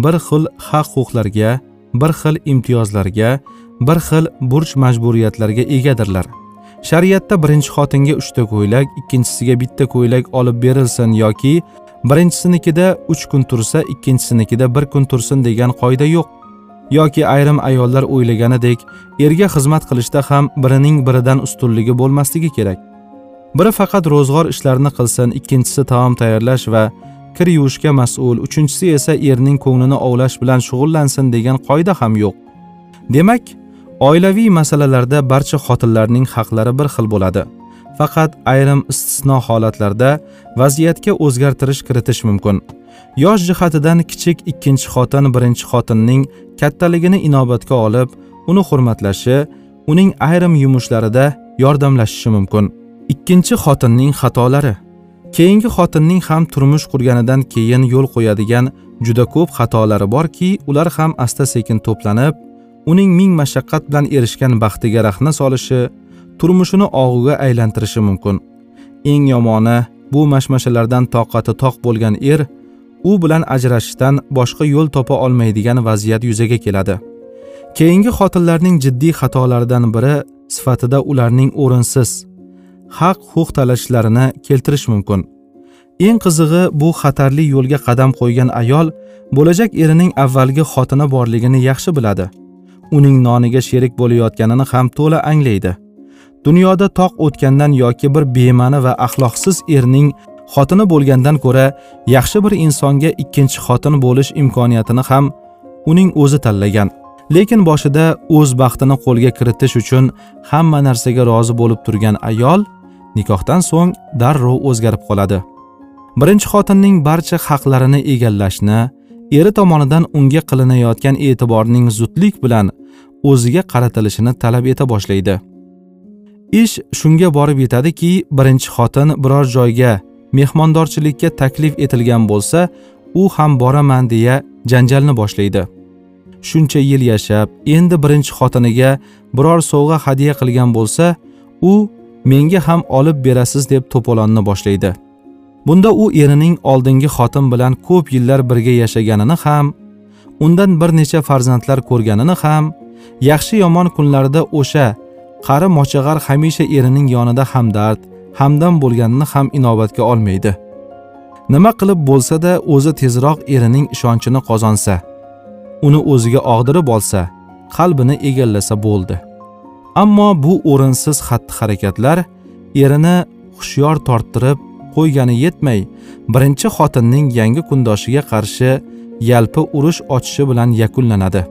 bir 0.04 0.16
xil 0.28 0.44
haq 0.68 0.88
huquqlarga 0.96 1.60
bir 2.02 2.12
xil 2.22 2.36
imtiyozlarga 2.52 3.30
bir 3.88 3.98
xil 4.08 4.26
burch 4.52 4.76
majburiyatlarga 4.84 5.64
egadirlar. 5.78 6.26
Shariatda 6.90 7.36
birinchi 7.44 7.70
xotinga 7.76 8.14
uchta 8.22 8.44
ko'ylak 8.54 8.88
ikkinchisiga 9.00 9.56
bitta 9.62 9.86
ko'ylak 9.94 10.26
olib 10.40 10.58
berilsin 10.64 11.12
yoki 11.24 11.54
birinchisinikida 12.10 12.88
uch 13.12 13.24
kun 13.32 13.44
tursa 13.44 13.84
ikkinchisinikida 13.94 14.76
bir 14.76 14.86
kun 14.94 15.06
tursin 15.06 15.44
degan 15.44 15.72
qoida 15.82 16.08
yo'q. 16.16 16.28
Yoki 16.92 17.28
ayrim 17.36 17.60
ayollar 17.70 18.04
o'ylaganidek 18.16 18.80
erga 19.26 19.48
xizmat 19.56 19.84
qilishda 19.90 20.22
ham 20.30 20.50
birining 20.64 20.98
biridan 21.08 21.44
ustunligi 21.46 21.94
bo'lmasligi 22.02 22.50
kerak. 22.58 22.80
Biri 23.58 23.72
faqat 23.80 24.06
ro'zg'or 24.14 24.46
ishlarini 24.54 24.92
qilsin 24.98 25.34
ikkinchisi 25.40 25.84
taom 25.92 26.14
tayyorlash 26.22 26.66
va 26.74 26.84
kir 27.38 27.48
yuvishga 27.58 27.92
mas'ul 28.02 28.38
uchinchisi 28.46 28.94
esa 28.98 29.14
erning 29.32 29.58
ko'nglini 29.66 29.98
ovlash 30.08 30.36
bilan 30.42 30.60
shug'ullansin 30.68 31.32
degan 31.36 31.58
qoida 31.68 31.94
ham 32.02 32.14
yo'q. 32.24 32.36
Demak 33.16 33.44
oilaviy 34.10 34.50
masalalarda 34.60 35.20
barcha 35.32 35.58
xotinlarning 35.66 36.26
haqlari 36.36 36.74
bir 36.80 36.88
xil 36.96 37.08
bo'ladi. 37.14 37.44
Faqat 37.98 38.32
ayrim 38.54 38.82
istisno 38.92 39.38
holatlarda 39.48 40.10
vaziyatga 40.62 41.12
o'zgartirish 41.26 41.82
kiritish 41.88 42.22
mumkin. 42.30 42.62
Yosh 43.24 43.44
jihatidan 43.50 44.00
kichik 44.10 44.38
ikkinchi 44.52 44.88
xotin 44.94 45.26
birinchi 45.36 45.66
xotinning 45.72 46.24
kattaligini 46.60 47.20
inobatga 47.28 47.76
olib 47.88 48.10
uni 48.50 48.62
hurmatlashi 48.68 49.38
uning 49.92 50.10
ayrim 50.28 50.54
yumushlarida 50.64 51.26
yordamlashishi 51.64 52.30
mumkin. 52.36 52.66
Ikkinchi 53.14 53.56
xotinning 53.64 54.12
xatolari. 54.22 54.74
Keyingi 55.36 55.70
xotinning 55.76 56.22
ham 56.28 56.44
turmush 56.54 56.86
qurganidan 56.92 57.42
keyin 57.54 57.84
yo'l 57.94 58.08
qo'yadigan 58.14 58.66
juda 59.06 59.26
ko'p 59.34 59.50
xatolari 59.58 60.08
borki 60.16 60.50
ular 60.70 60.88
ham 60.98 61.12
asta 61.26 61.46
sekin 61.54 61.80
to'planib 61.86 62.34
uning 62.92 63.12
ming 63.20 63.32
mashaqqat 63.42 63.84
bilan 63.90 64.06
erishgan 64.16 64.54
baxtiga 64.64 65.02
rahna 65.08 65.32
solishi 65.40 65.80
turmushini 66.40 66.88
og'uga 67.04 67.34
aylantirishi 67.46 68.02
mumkin. 68.08 68.36
Eng 69.12 69.24
yomoni 69.34 69.78
bu 70.14 70.22
mashmashalardan 70.34 71.06
toqati 71.16 71.54
toq 71.62 71.76
bo'lgan 71.86 72.16
er 72.32 72.40
u 73.04 73.12
bilan 73.22 73.44
ajrashishdan 73.56 74.20
boshqa 74.38 74.66
yo'l 74.66 74.88
topa 74.96 75.16
olmaydigan 75.26 75.86
vaziyat 75.86 76.24
yuzaga 76.30 76.58
keladi. 76.66 76.96
Keyingi 77.78 78.12
xotinlarning 78.18 78.76
jiddiy 78.84 79.14
xatolaridan 79.20 79.86
biri 79.96 80.16
sifatida 80.56 81.00
ularning 81.12 81.52
o'rinsiz 81.64 82.10
haq 83.00 83.20
huquq 83.32 83.50
talashishlarini 83.58 84.26
keltirish 84.48 84.88
mumkin. 84.92 85.22
Eng 86.08 86.20
qizig'i 86.26 86.64
bu 86.82 86.90
xatarli 87.02 87.44
yo'lga 87.54 87.78
qadam 87.88 88.12
qo'ygan 88.20 88.50
ayol 88.62 88.88
bo'lajak 89.36 89.72
erining 89.84 90.12
avvalgi 90.24 90.64
xotini 90.74 91.06
borligini 91.16 91.60
yaxshi 91.70 91.92
biladi. 91.98 92.26
Uning 92.98 93.18
noniga 93.28 93.62
sherik 93.70 93.94
bo'layotganini 94.02 94.66
ham 94.72 94.88
to'la 94.98 95.20
anglaydi. 95.32 95.72
Dunyoda 96.46 96.88
toq 97.00 97.14
o'tgandan 97.26 97.72
yoki 97.84 98.08
bir 98.16 98.24
bema'ni 98.36 98.80
va 98.86 98.94
axloqsiz 99.06 99.58
erning 99.78 100.08
xotini 100.54 100.86
bo'lgandan 100.92 101.38
ko'ra 101.44 101.66
yaxshi 102.16 102.38
bir 102.46 102.54
insonga 102.66 103.10
ikkinchi 103.24 103.60
xotin 103.66 103.96
bo'lish 104.06 104.32
imkoniyatini 104.42 105.04
ham 105.10 105.26
uning 105.92 106.10
o'zi 106.24 106.40
tanlagan. 106.46 106.90
Lekin 107.36 107.62
boshida 107.70 108.06
o'z 108.38 108.50
baxtini 108.62 108.96
qo'lga 109.06 109.32
kiritish 109.38 109.76
uchun 109.82 110.06
hamma 110.52 110.80
narsaga 110.88 111.24
rozi 111.32 111.54
bo'lib 111.62 111.80
turgan 111.86 112.16
ayol 112.30 112.62
nikohdan 113.18 113.62
so'ng 113.70 113.92
darrov 114.22 114.58
o'zgarib 114.70 115.04
qoladi. 115.10 115.40
Birinchi 116.20 116.48
xotinning 116.54 116.96
barcha 117.08 117.38
haqlarini 117.48 118.00
egallashni 118.14 118.80
eri 119.40 119.52
tomonidan 119.58 120.04
unga 120.18 120.42
qilinayotgan 120.50 121.16
e'tiborning 121.28 121.86
zudlik 121.98 122.36
bilan 122.44 122.66
o'ziga 123.30 123.62
qaratilishini 123.72 124.34
talab 124.44 124.66
eta 124.74 124.84
boshlaydi. 124.94 125.36
Ish 126.62 126.76
shunga 127.00 127.30
borib 127.38 127.60
yetadiki 127.66 128.12
birinchi 128.38 128.68
xotin 128.76 129.08
biror 129.24 129.46
joyga 129.56 129.94
mehmondorchilikka 130.38 131.30
taklif 131.42 131.74
etilgan 131.78 132.28
bo'lsa 132.32 132.70
u 133.22 133.30
ham 133.36 133.60
boraman 133.60 134.10
deya 134.10 134.36
janjalni 134.72 135.14
boshlaydi. 135.22 135.64
Shuncha 136.42 136.80
yil 136.80 137.02
yashab 137.12 137.48
endi 137.76 137.96
birinchi 138.04 138.32
xotiniga 138.40 138.92
biror 139.38 139.60
sovg'a 139.72 139.98
hadya 140.06 140.34
qilgan 140.40 140.70
bo'lsa 140.78 141.16
u 141.62 141.74
menga 142.32 142.60
ham 142.68 142.82
olib 142.98 143.18
berasiz 143.26 143.70
deb 143.70 143.84
to'polonni 143.94 144.42
boshlaydi. 144.50 144.92
Bunda 145.68 145.90
u 146.04 146.06
erining 146.22 146.56
oldingi 146.72 147.10
xotin 147.18 147.46
bilan 147.54 147.74
ko'p 147.88 148.06
yillar 148.16 148.40
birga 148.50 148.74
yashaganini 148.84 149.38
ham 149.44 149.74
undan 150.46 150.72
bir 150.82 150.92
necha 151.00 151.22
farzandlar 151.28 151.80
ko'rganini 151.90 152.36
ham 152.44 152.74
yaxshi 153.30 153.56
yomon 153.64 153.88
kunlarida 153.96 154.42
o'sha 154.60 154.88
qari 155.48 155.68
mochag'ar 155.78 156.18
hamisha 156.28 156.64
erining 156.78 157.08
yonida 157.16 157.44
hamdard 157.54 158.00
hamdam 158.40 158.82
bo'lganini 158.84 159.26
ham 159.34 159.48
inobatga 159.58 160.04
olmaydi. 160.12 160.52
Nima 161.54 161.72
qilib 161.80 162.00
bo'lsa-da 162.10 162.54
o'zi 162.74 162.92
tezroq 163.02 163.40
erining 163.56 163.86
ishonchini 163.96 164.42
qozonsa 164.50 164.96
uni 165.88 166.00
o'ziga 166.14 166.42
og'dirib 166.56 166.88
olsa 166.96 167.22
qalbini 167.76 168.16
egallasa 168.30 168.76
bo'ldi. 168.86 169.16
Ammo 170.04 170.30
bu 170.44 170.54
o'rinsiz 170.72 171.18
xatti 171.28 171.54
harakatlar 171.60 172.18
erini 172.84 173.16
hushyor 173.58 173.96
torttirib 174.08 174.58
qo'ygani 174.96 175.36
yetmay 175.44 175.80
birinchi 176.34 176.68
xotinning 176.78 177.28
yangi 177.40 177.62
kundoshiga 177.70 178.24
qarshi 178.32 178.72
yalpi 179.32 179.62
urush 179.78 180.00
ochishi 180.16 180.44
bilan 180.50 180.70
yakunlanadi. 180.82 181.42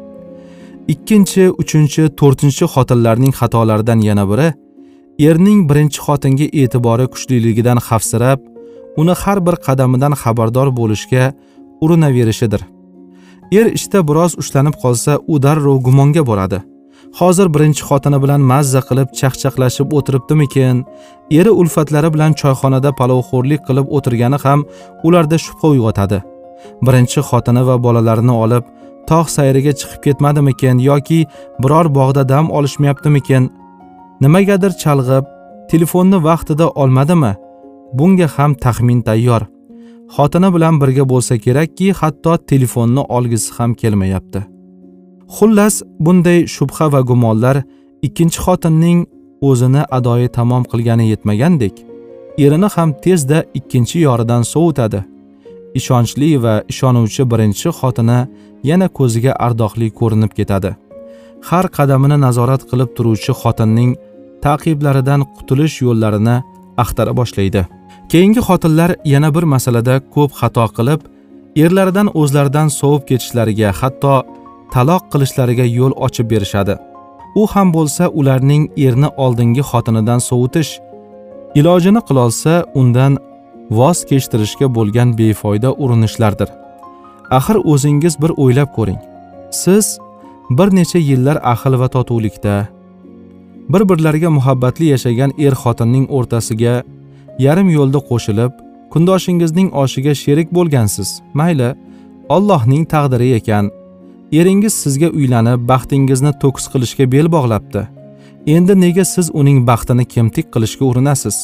Ikkinchi 0.93 1.45
uchinchi 1.63 2.03
to'rtinchi 2.21 2.65
xotinlarning 2.75 3.33
xatolaridan 3.41 4.01
yana 4.09 4.25
biri 4.31 4.49
erning 5.29 5.61
birinchi 5.71 6.01
xotinga 6.07 6.47
e'tibori 6.61 7.07
kuchliligidan 7.13 7.79
xavfsirab 7.87 8.41
uni 9.01 9.15
har 9.23 9.39
bir 9.47 9.57
qadamidan 9.67 10.15
xabardor 10.23 10.69
bo'lishga 10.79 11.25
urinaverishidir. 11.85 12.63
Er 13.59 13.67
ishda 13.79 14.01
biroz 14.09 14.33
ushlanib 14.43 14.77
qolsa 14.83 15.13
u 15.33 15.35
darrov 15.45 15.79
gumonga 15.87 16.23
boradi. 16.31 16.59
Hozir 17.19 17.49
birinchi 17.55 17.83
xotini 17.89 18.19
bilan 18.25 18.41
mazza 18.53 18.81
qilib 18.89 19.09
chaqchaqlashib 19.21 19.89
o'tiribdimikin? 19.99 20.77
Eri 21.39 21.53
ulfatlari 21.61 22.09
bilan 22.15 22.33
choyxonada 22.41 22.91
palovxo'rlik 23.01 23.63
qilib 23.69 23.87
o'tirgani 23.97 24.39
ham 24.45 24.61
ularda 25.07 25.37
shubha 25.47 25.67
uyg'otadi. 25.75 26.19
Birinchi 26.87 27.21
xotini 27.31 27.63
va 27.69 27.77
bolalarini 27.87 28.35
olib 28.45 28.65
tog' 29.11 29.29
sayriga 29.37 29.73
chiqib 29.81 30.01
ketmadimikin 30.07 30.77
yoki 30.91 31.21
biror 31.63 31.87
bog'da 31.99 32.23
dam 32.33 32.47
olishmayaptimikin? 32.59 33.43
Nimagadir 34.21 34.73
chalg'ib 34.83 35.25
telefonni 35.71 36.19
vaqtida 36.29 36.67
olmadimi? 36.83 37.33
Bunga 37.99 38.29
ham 38.37 38.53
taxmin 38.65 39.01
tayyor. 39.09 39.43
Xotini 40.15 40.49
bilan 40.55 40.81
birga 40.81 41.05
bo'lsa 41.13 41.35
kerakki 41.45 41.93
hatto 42.01 42.33
telefonni 42.51 43.03
olgisi 43.17 43.51
ham 43.57 43.75
kelmayapti. 43.81 44.41
Xullas 45.37 45.75
bunday 46.05 46.39
shubha 46.57 46.87
va 46.93 47.01
gumonlar 47.11 47.57
ikkinchi 48.07 48.39
xotinning 48.45 48.99
o'zini 49.49 49.83
adoyi 49.99 50.29
tamom 50.37 50.63
qilgani 50.71 51.07
yetmagandek 51.13 51.75
erini 52.45 52.69
ham 52.75 52.91
tezda 53.05 53.39
ikkinchi 53.59 53.99
yoridan 54.09 54.43
sovutadi. 54.53 55.01
Ishonchli 55.79 56.31
va 56.45 56.55
ishonuvchi 56.73 57.23
birinchi 57.33 57.69
xotini 57.81 58.21
yana 58.71 58.89
ko'ziga 58.99 59.33
ardoqli 59.47 59.89
ko'rinib 60.01 60.33
ketadi. 60.39 60.71
Har 61.49 61.67
qadamini 61.77 62.19
nazorat 62.27 62.63
qilib 62.71 62.91
turuvchi 62.97 63.33
xotinning 63.43 63.93
taqiblaridan 64.47 65.21
qutulish 65.37 65.77
yo'llarini 65.87 66.37
axtara 66.83 67.13
boshlaydi. 67.21 67.63
Keyingi 68.13 68.41
xotinlar 68.49 68.91
yana 69.13 69.29
bir 69.35 69.45
masalada 69.55 69.95
ko'p 70.15 70.31
xato 70.41 70.67
qilib 70.77 71.01
erlaridan 71.63 72.09
o'zlaridan 72.21 72.69
sovib 72.81 73.03
ketishlariga 73.09 73.69
hatto 73.81 74.15
taloq 74.75 75.03
qilishlariga 75.13 75.67
yo'l 75.79 75.93
ochib 76.07 76.27
berishadi. 76.33 76.75
U 77.41 77.43
ham 77.53 77.69
bo'lsa 77.77 78.05
ularning 78.21 78.63
erni 78.87 79.09
oldingi 79.25 79.63
xotinidan 79.71 80.21
sovutish 80.29 80.71
ilojini 81.59 82.01
qilolsa 82.09 82.55
undan 82.81 83.13
voz 83.79 83.99
kechtirishga 84.11 84.67
bo'lgan 84.77 85.09
befoyda 85.19 85.71
urinishlardir. 85.83 86.49
Axir 87.39 87.57
o'zingiz 87.73 88.15
bir 88.23 88.31
o'ylab 88.43 88.71
ko'ring. 88.77 89.01
Siz 89.63 89.99
bir 90.59 90.69
necha 90.79 90.99
yillar 90.99 91.37
ahil 91.53 91.75
va 91.81 91.89
totuvlikda 91.95 92.55
bir 93.73 93.89
birlariga 93.89 94.31
muhabbatli 94.31 94.85
yashagan 94.95 95.33
er 95.39 95.55
xotinning 95.63 96.07
o'rtasiga 96.17 96.75
yarim 97.39 97.69
yo'lda 97.77 98.01
qo'shilib 98.11 98.53
kundoshingizning 98.93 99.69
oshiga 99.83 100.15
sherik 100.23 100.49
bo'lgansiz. 100.57 101.09
Mayli 101.39 101.71
ollohning 102.35 102.85
taqdiri 102.95 103.29
ekan. 103.39 103.71
Eringiz 104.39 104.75
sizga 104.83 105.09
uylanib 105.19 105.61
baxtingizni 105.71 106.33
to'kis 106.43 106.67
qilishga 106.73 107.05
bel 107.15 107.27
bog'labdi. 107.35 107.83
Endi 108.55 108.75
nega 108.85 109.05
siz 109.15 109.27
uning 109.41 109.59
baxtini 109.71 110.05
kemtik 110.15 110.47
qilishga 110.55 110.85
urinasiz? 110.91 111.37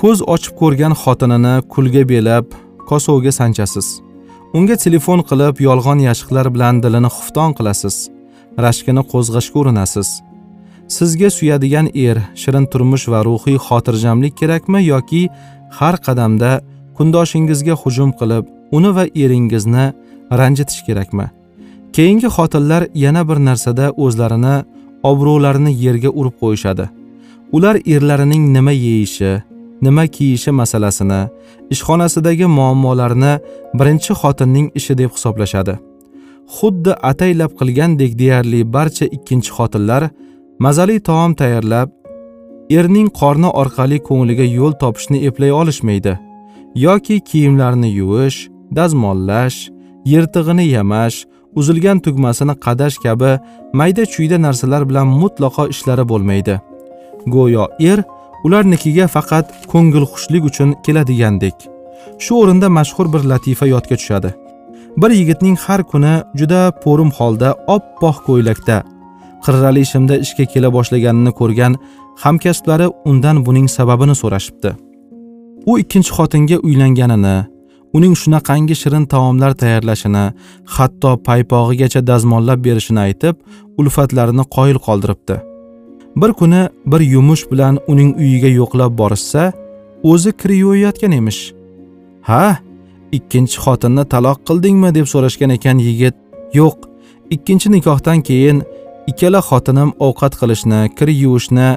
Ko'z 0.00 0.18
ochib 0.34 0.54
ko'rgan 0.60 0.94
xotinini 1.02 1.54
kulga 1.72 2.02
belab 2.12 2.46
kosovga 2.88 3.32
sanchasiz. 3.40 3.88
Unga 4.56 4.76
telefon 4.84 5.20
qilib 5.30 5.56
yolg'on 5.68 5.98
yashiqlar 6.08 6.46
bilan 6.54 6.74
dilini 6.84 7.10
xufton 7.16 7.50
qilasiz. 7.58 7.96
Rashkini 8.64 9.02
qo'zg'ashga 9.12 9.56
urinasiz. 9.62 10.08
Sizga 10.90 11.30
suyadigan 11.30 11.86
er 11.94 12.18
shirin 12.42 12.66
turmush 12.72 13.06
va 13.12 13.20
ruhiy 13.28 13.58
xotirjamlik 13.66 14.34
kerakmi 14.40 14.80
yoki 14.92 15.22
har 15.78 15.96
qadamda 16.06 16.50
kundoshingizga 16.96 17.74
hujum 17.82 18.10
qilib 18.20 18.44
uni 18.76 18.90
va 18.96 19.04
eringizni 19.22 19.84
ranjitish 20.40 20.82
kerakmi? 20.86 21.26
Keyingi 21.96 22.28
xotinlar 22.36 22.82
yana 23.04 23.22
bir 23.28 23.38
narsada 23.48 23.86
o'zlarini 24.04 24.56
obro'larini 25.10 25.72
yerga 25.84 26.10
urib 26.20 26.34
qo'yishadi. 26.42 26.86
Ular 27.56 27.76
erlarining 27.94 28.44
nima 28.56 28.72
yeyishi 28.72 29.32
nima 29.86 30.04
kiyishi 30.16 30.50
masalasini 30.60 31.20
ishxonasidagi 31.74 32.46
muammolarni 32.56 33.32
birinchi 33.78 34.12
xotinning 34.20 34.66
ishi 34.78 34.98
deb 35.00 35.10
hisoblashadi. 35.16 35.74
Xuddi 36.56 36.92
ataylab 37.10 37.52
qilgandek 37.60 38.12
deyarli 38.20 38.60
barcha 38.74 39.06
ikkinchi 39.16 39.50
xotinlar 39.58 40.02
mazali 40.64 41.00
taom 41.00 41.34
tayyorlab 41.40 41.88
erning 42.78 43.08
qorni 43.20 43.50
orqali 43.60 43.98
ko'ngliga 44.08 44.46
yo'l 44.58 44.74
topishni 44.82 45.18
eplay 45.28 45.52
olishmaydi. 45.60 46.12
Yoki 46.84 47.16
kiyimlarni 47.28 47.90
yuvish 47.98 48.38
dazmollash 48.76 49.58
yirtig'ini 50.12 50.66
yamash 50.76 51.16
uzilgan 51.58 51.98
tugmasini 52.04 52.54
qadash 52.66 52.96
kabi 53.04 53.32
mayda 53.78 54.04
chuyda 54.14 54.38
narsalar 54.46 54.82
bilan 54.90 55.08
mutlaqo 55.22 55.64
ishlari 55.74 56.04
bo'lmaydi. 56.12 56.54
Go'yo 57.34 57.64
er 57.90 57.98
ularnikiga 58.44 59.06
faqat 59.16 59.46
ko'ngilxushlik 59.72 60.44
uchun 60.50 60.70
keladigandek 60.84 61.56
shu 62.24 62.32
o'rinda 62.42 62.68
mashhur 62.78 63.06
bir 63.14 63.22
latifa 63.32 63.66
yodga 63.74 63.96
tushadi. 64.00 64.30
Bir 65.00 65.10
yigitning 65.20 65.56
har 65.64 65.80
kuni 65.90 66.14
juda 66.38 66.62
po'rim 66.84 67.10
holda 67.18 67.48
oppoq 67.76 68.16
ko'ylakda 68.28 68.76
qirrali 69.44 69.82
shimda 69.92 70.14
ishga 70.24 70.44
kela 70.52 70.68
boshlaganini 70.76 71.32
ko'rgan 71.40 71.72
hamkasblari 72.22 72.86
undan 73.10 73.36
buning 73.46 73.68
sababini 73.76 74.14
so'rashibdi. 74.22 74.70
U 75.70 75.72
ikkinchi 75.82 76.10
xotinga 76.16 76.56
uylanganini 76.66 77.36
uning 77.96 78.14
shunaqangi 78.22 78.74
shirin 78.82 79.04
taomlar 79.12 79.52
tayyorlashini 79.62 80.24
hatto 80.76 81.10
paypog'igacha 81.26 82.00
dazmollab 82.10 82.60
berishini 82.66 83.00
aytib 83.06 83.34
ulfatlarini 83.80 84.44
qoyil 84.56 84.78
qoldiribdi. 84.86 85.36
Bir 86.20 86.32
kuni 86.40 86.62
bir 86.86 87.00
yumush 87.14 87.44
bilan 87.50 87.78
uning 87.92 88.10
uyiga 88.22 88.50
yo'qlab 88.60 88.92
borishsa 89.00 89.52
o'zi 90.02 90.32
kir 90.40 90.50
yuvayotgan 90.62 91.12
emish. 91.20 91.40
Ha 92.28 92.44
ikkinchi 93.16 93.56
xotinni 93.64 94.04
taloq 94.12 94.38
qildingmi 94.48 94.90
deb 94.96 95.06
so'rashgan 95.12 95.50
ekan 95.56 95.78
yigit. 95.86 96.16
Yo'q 96.60 96.76
ikkinchi 97.34 97.68
nikohdan 97.76 98.18
keyin 98.28 98.62
ikkala 99.10 99.40
xotinim 99.48 99.90
ovqat 100.06 100.34
qilishni 100.40 100.80
kir 100.98 101.08
yuvishni 101.22 101.68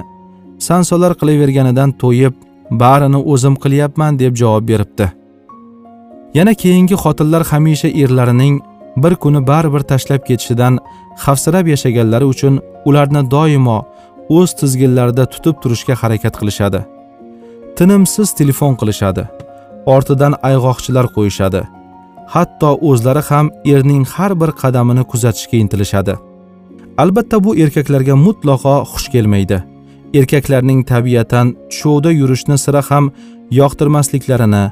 sansolar 0.66 1.12
qilaverganidan 1.20 1.90
to'yib 2.02 2.34
barini 2.82 3.20
o'zim 3.32 3.54
qilyapman 3.62 4.18
deb 4.22 4.32
javob 4.40 4.64
beribdi. 4.70 5.06
Yana 6.38 6.54
keyingi 6.62 6.96
xotinlar 7.04 7.42
hamisha 7.50 7.88
erlarining 8.02 8.54
bir 9.02 9.14
kuni 9.22 9.40
baribir 9.50 9.82
tashlab 9.90 10.22
ketishidan 10.28 10.74
xavfsirab 11.24 11.66
yashaganlari 11.72 12.26
uchun 12.34 12.54
ularni 12.88 13.22
doimo 13.34 13.78
o'z 14.36 14.50
tizginlarida 14.60 15.24
tutib 15.32 15.56
turishga 15.62 15.94
harakat 16.02 16.34
qilishadi. 16.40 16.80
Tinimsiz 17.76 18.28
telefon 18.40 18.72
qilishadi 18.80 19.24
ortidan 19.94 20.32
ayg'oqchilar 20.48 21.06
qo'yishadi. 21.16 21.62
Hatto 22.34 22.70
o'zlari 22.90 23.22
ham 23.28 23.46
erning 23.72 24.04
har 24.14 24.32
bir 24.40 24.50
qadamini 24.62 25.04
kuzatishga 25.10 25.56
intilishadi. 25.64 26.14
Albatta 26.98 27.44
bu 27.44 27.56
erkaklarga 27.56 28.14
mutlaqo 28.16 28.74
xush 28.92 29.08
kelmaydi. 29.14 29.62
Erkaklarning 30.14 30.84
tabiatan 30.86 31.56
tushovda 31.70 32.10
yurishni 32.20 32.58
sira 32.58 32.82
ham 32.88 33.10
yoqtirmasliklarini 33.50 34.64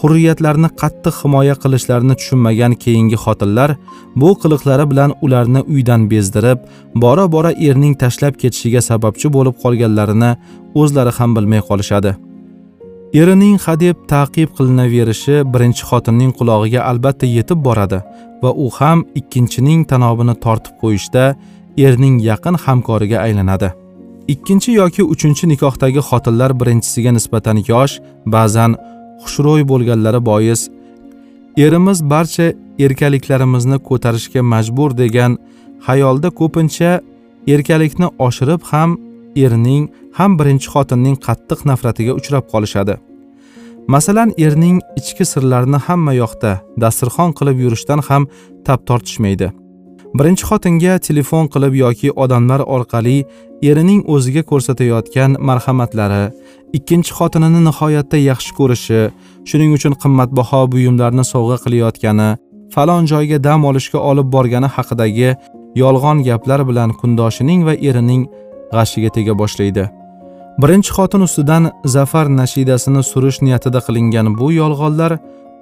hurriyatlarini 0.00 0.70
qattiq 0.80 1.14
himoya 1.22 1.54
qilishlarini 1.62 2.14
tushunmagan 2.20 2.72
keyingi 2.84 3.18
xotinlar 3.24 3.70
bu 4.20 4.30
qiliqlari 4.42 4.84
bilan 4.90 5.10
ularni 5.24 5.60
uydan 5.74 6.10
bezdirib 6.10 6.58
bora 7.04 7.24
bora 7.34 7.52
erning 7.68 7.94
tashlab 8.02 8.34
ketishiga 8.42 8.80
sababchi 8.90 9.32
bo'lib 9.36 9.56
qolganlarini 9.62 10.32
o'zlari 10.80 11.12
ham 11.18 11.36
bilmay 11.36 11.62
qolishadi. 11.68 12.12
Erining 13.20 13.56
hadeb 13.66 13.96
taqib 14.12 14.50
qilinaverishi 14.56 15.36
birinchi 15.52 15.82
xotinning 15.90 16.32
qulog'iga 16.38 16.80
albatta 16.90 17.26
yetib 17.36 17.58
boradi 17.68 17.98
va 18.42 18.50
u 18.64 18.66
ham 18.78 18.98
ikkinchining 19.20 19.80
tanobini 19.90 20.34
tortib 20.44 20.74
qo'yishda 20.82 21.24
erning 21.86 22.16
yaqin 22.30 22.56
hamkoriga 22.64 23.18
aylanadi. 23.26 23.68
Ikkinchi 24.32 24.72
yoki 24.80 25.02
uchinchi 25.12 25.44
nikohdagi 25.52 26.00
xotinlar 26.08 26.50
birinchisiga 26.60 27.10
nisbatan 27.16 27.58
yosh 27.70 27.94
ba'zan 28.34 28.72
xushro'y 29.22 29.62
bo'lganlari 29.70 30.20
bois 30.30 30.60
erimiz 31.64 31.98
barcha 32.12 32.46
erkaliklarimizni 32.84 33.78
ko'tarishga 33.88 34.42
majbur 34.52 34.90
degan 35.02 35.32
xayolda 35.86 36.28
ko'pincha 36.40 36.90
erkalikni 37.54 38.08
oshirib 38.26 38.62
ham 38.70 38.90
erning 39.44 39.84
ham 40.18 40.38
birinchi 40.38 40.68
xotinning 40.74 41.16
qattiq 41.26 41.60
nafratiga 41.70 42.12
uchrab 42.20 42.44
qolishadi. 42.52 42.94
Masalan 43.94 44.30
erning 44.46 44.76
ichki 45.00 45.24
sirlarini 45.32 45.78
hamma 45.86 46.12
yoqda 46.22 46.52
dasturxon 46.82 47.30
qilib 47.38 47.56
yurishdan 47.64 48.00
ham 48.08 48.22
tap 48.66 48.80
tortishmaydi. 48.88 49.48
Birinchi 50.18 50.44
xotinga 50.50 50.98
telefon 51.06 51.48
qilib 51.54 51.74
yoki 51.84 52.08
odamlar 52.24 52.60
orqali 52.76 53.16
erining 53.70 54.00
o'ziga 54.14 54.42
ko'rsatayotgan 54.50 55.36
marhamatlari 55.48 56.24
ikkinchi 56.78 57.12
xotinini 57.18 57.60
nihoyatda 57.68 58.18
yaxshi 58.30 58.56
ko'rishi 58.58 59.00
shuning 59.50 59.70
uchun 59.76 59.94
qimmatbaho 60.02 60.60
buyumlarni 60.72 61.24
sovg'a 61.32 61.56
qilayotgani 61.64 62.28
falon 62.74 63.06
joyga 63.12 63.38
dam 63.46 63.64
olishga 63.70 63.98
olib 64.10 64.28
borgani 64.34 64.68
haqidagi 64.76 65.30
yolg'on 65.82 66.18
gaplar 66.28 66.60
bilan 66.70 66.90
kundoshining 67.00 67.60
va 67.68 67.74
erining 67.88 68.22
g'ashiga 68.74 69.10
tega 69.16 69.34
boshlaydi. 69.42 69.84
Birinchi 70.62 70.90
xotin 70.96 71.22
ustidan 71.26 71.64
zafar 71.94 72.26
nashidasini 72.40 73.02
surish 73.10 73.38
niyatida 73.46 73.80
qilingan 73.86 74.26
bu 74.40 74.46
yolg'onlar 74.60 75.12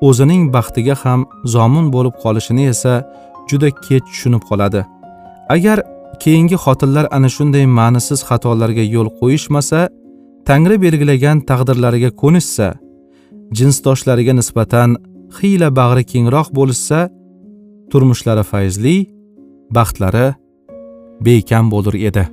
o'zining 0.08 0.42
baxtiga 0.54 0.94
ham 1.02 1.20
zomin 1.54 1.87
bo'lib 1.94 2.14
qolishini 2.24 2.64
esa 2.74 2.94
juda 3.50 3.68
kech 3.87 4.04
tushunib 4.08 4.42
qoladi. 4.48 4.82
Agar 5.54 5.78
keyingi 6.22 6.56
xotinlar 6.64 7.06
ana 7.16 7.28
shunday 7.37 7.64
ma'nisiz 7.78 8.20
xatolarga 8.28 8.84
yo'l 8.94 9.08
qo'yishmasa 9.20 9.80
tangri 10.48 10.76
belgilagan 10.84 11.38
taqdirlariga 11.50 12.11
ko'nishsa 12.22 12.68
jinsdoshlariga 13.58 14.34
nisbatan 14.40 14.90
xiyla 15.37 15.68
bag'ri 15.80 16.04
kengroq 16.12 16.48
bo'lishsa 16.58 16.98
turmushlari 17.90 18.44
fayzli 18.50 18.96
baxtlari 19.76 20.26
bekam 21.26 21.64
bo'lar 21.72 21.96
edi. 22.08 22.24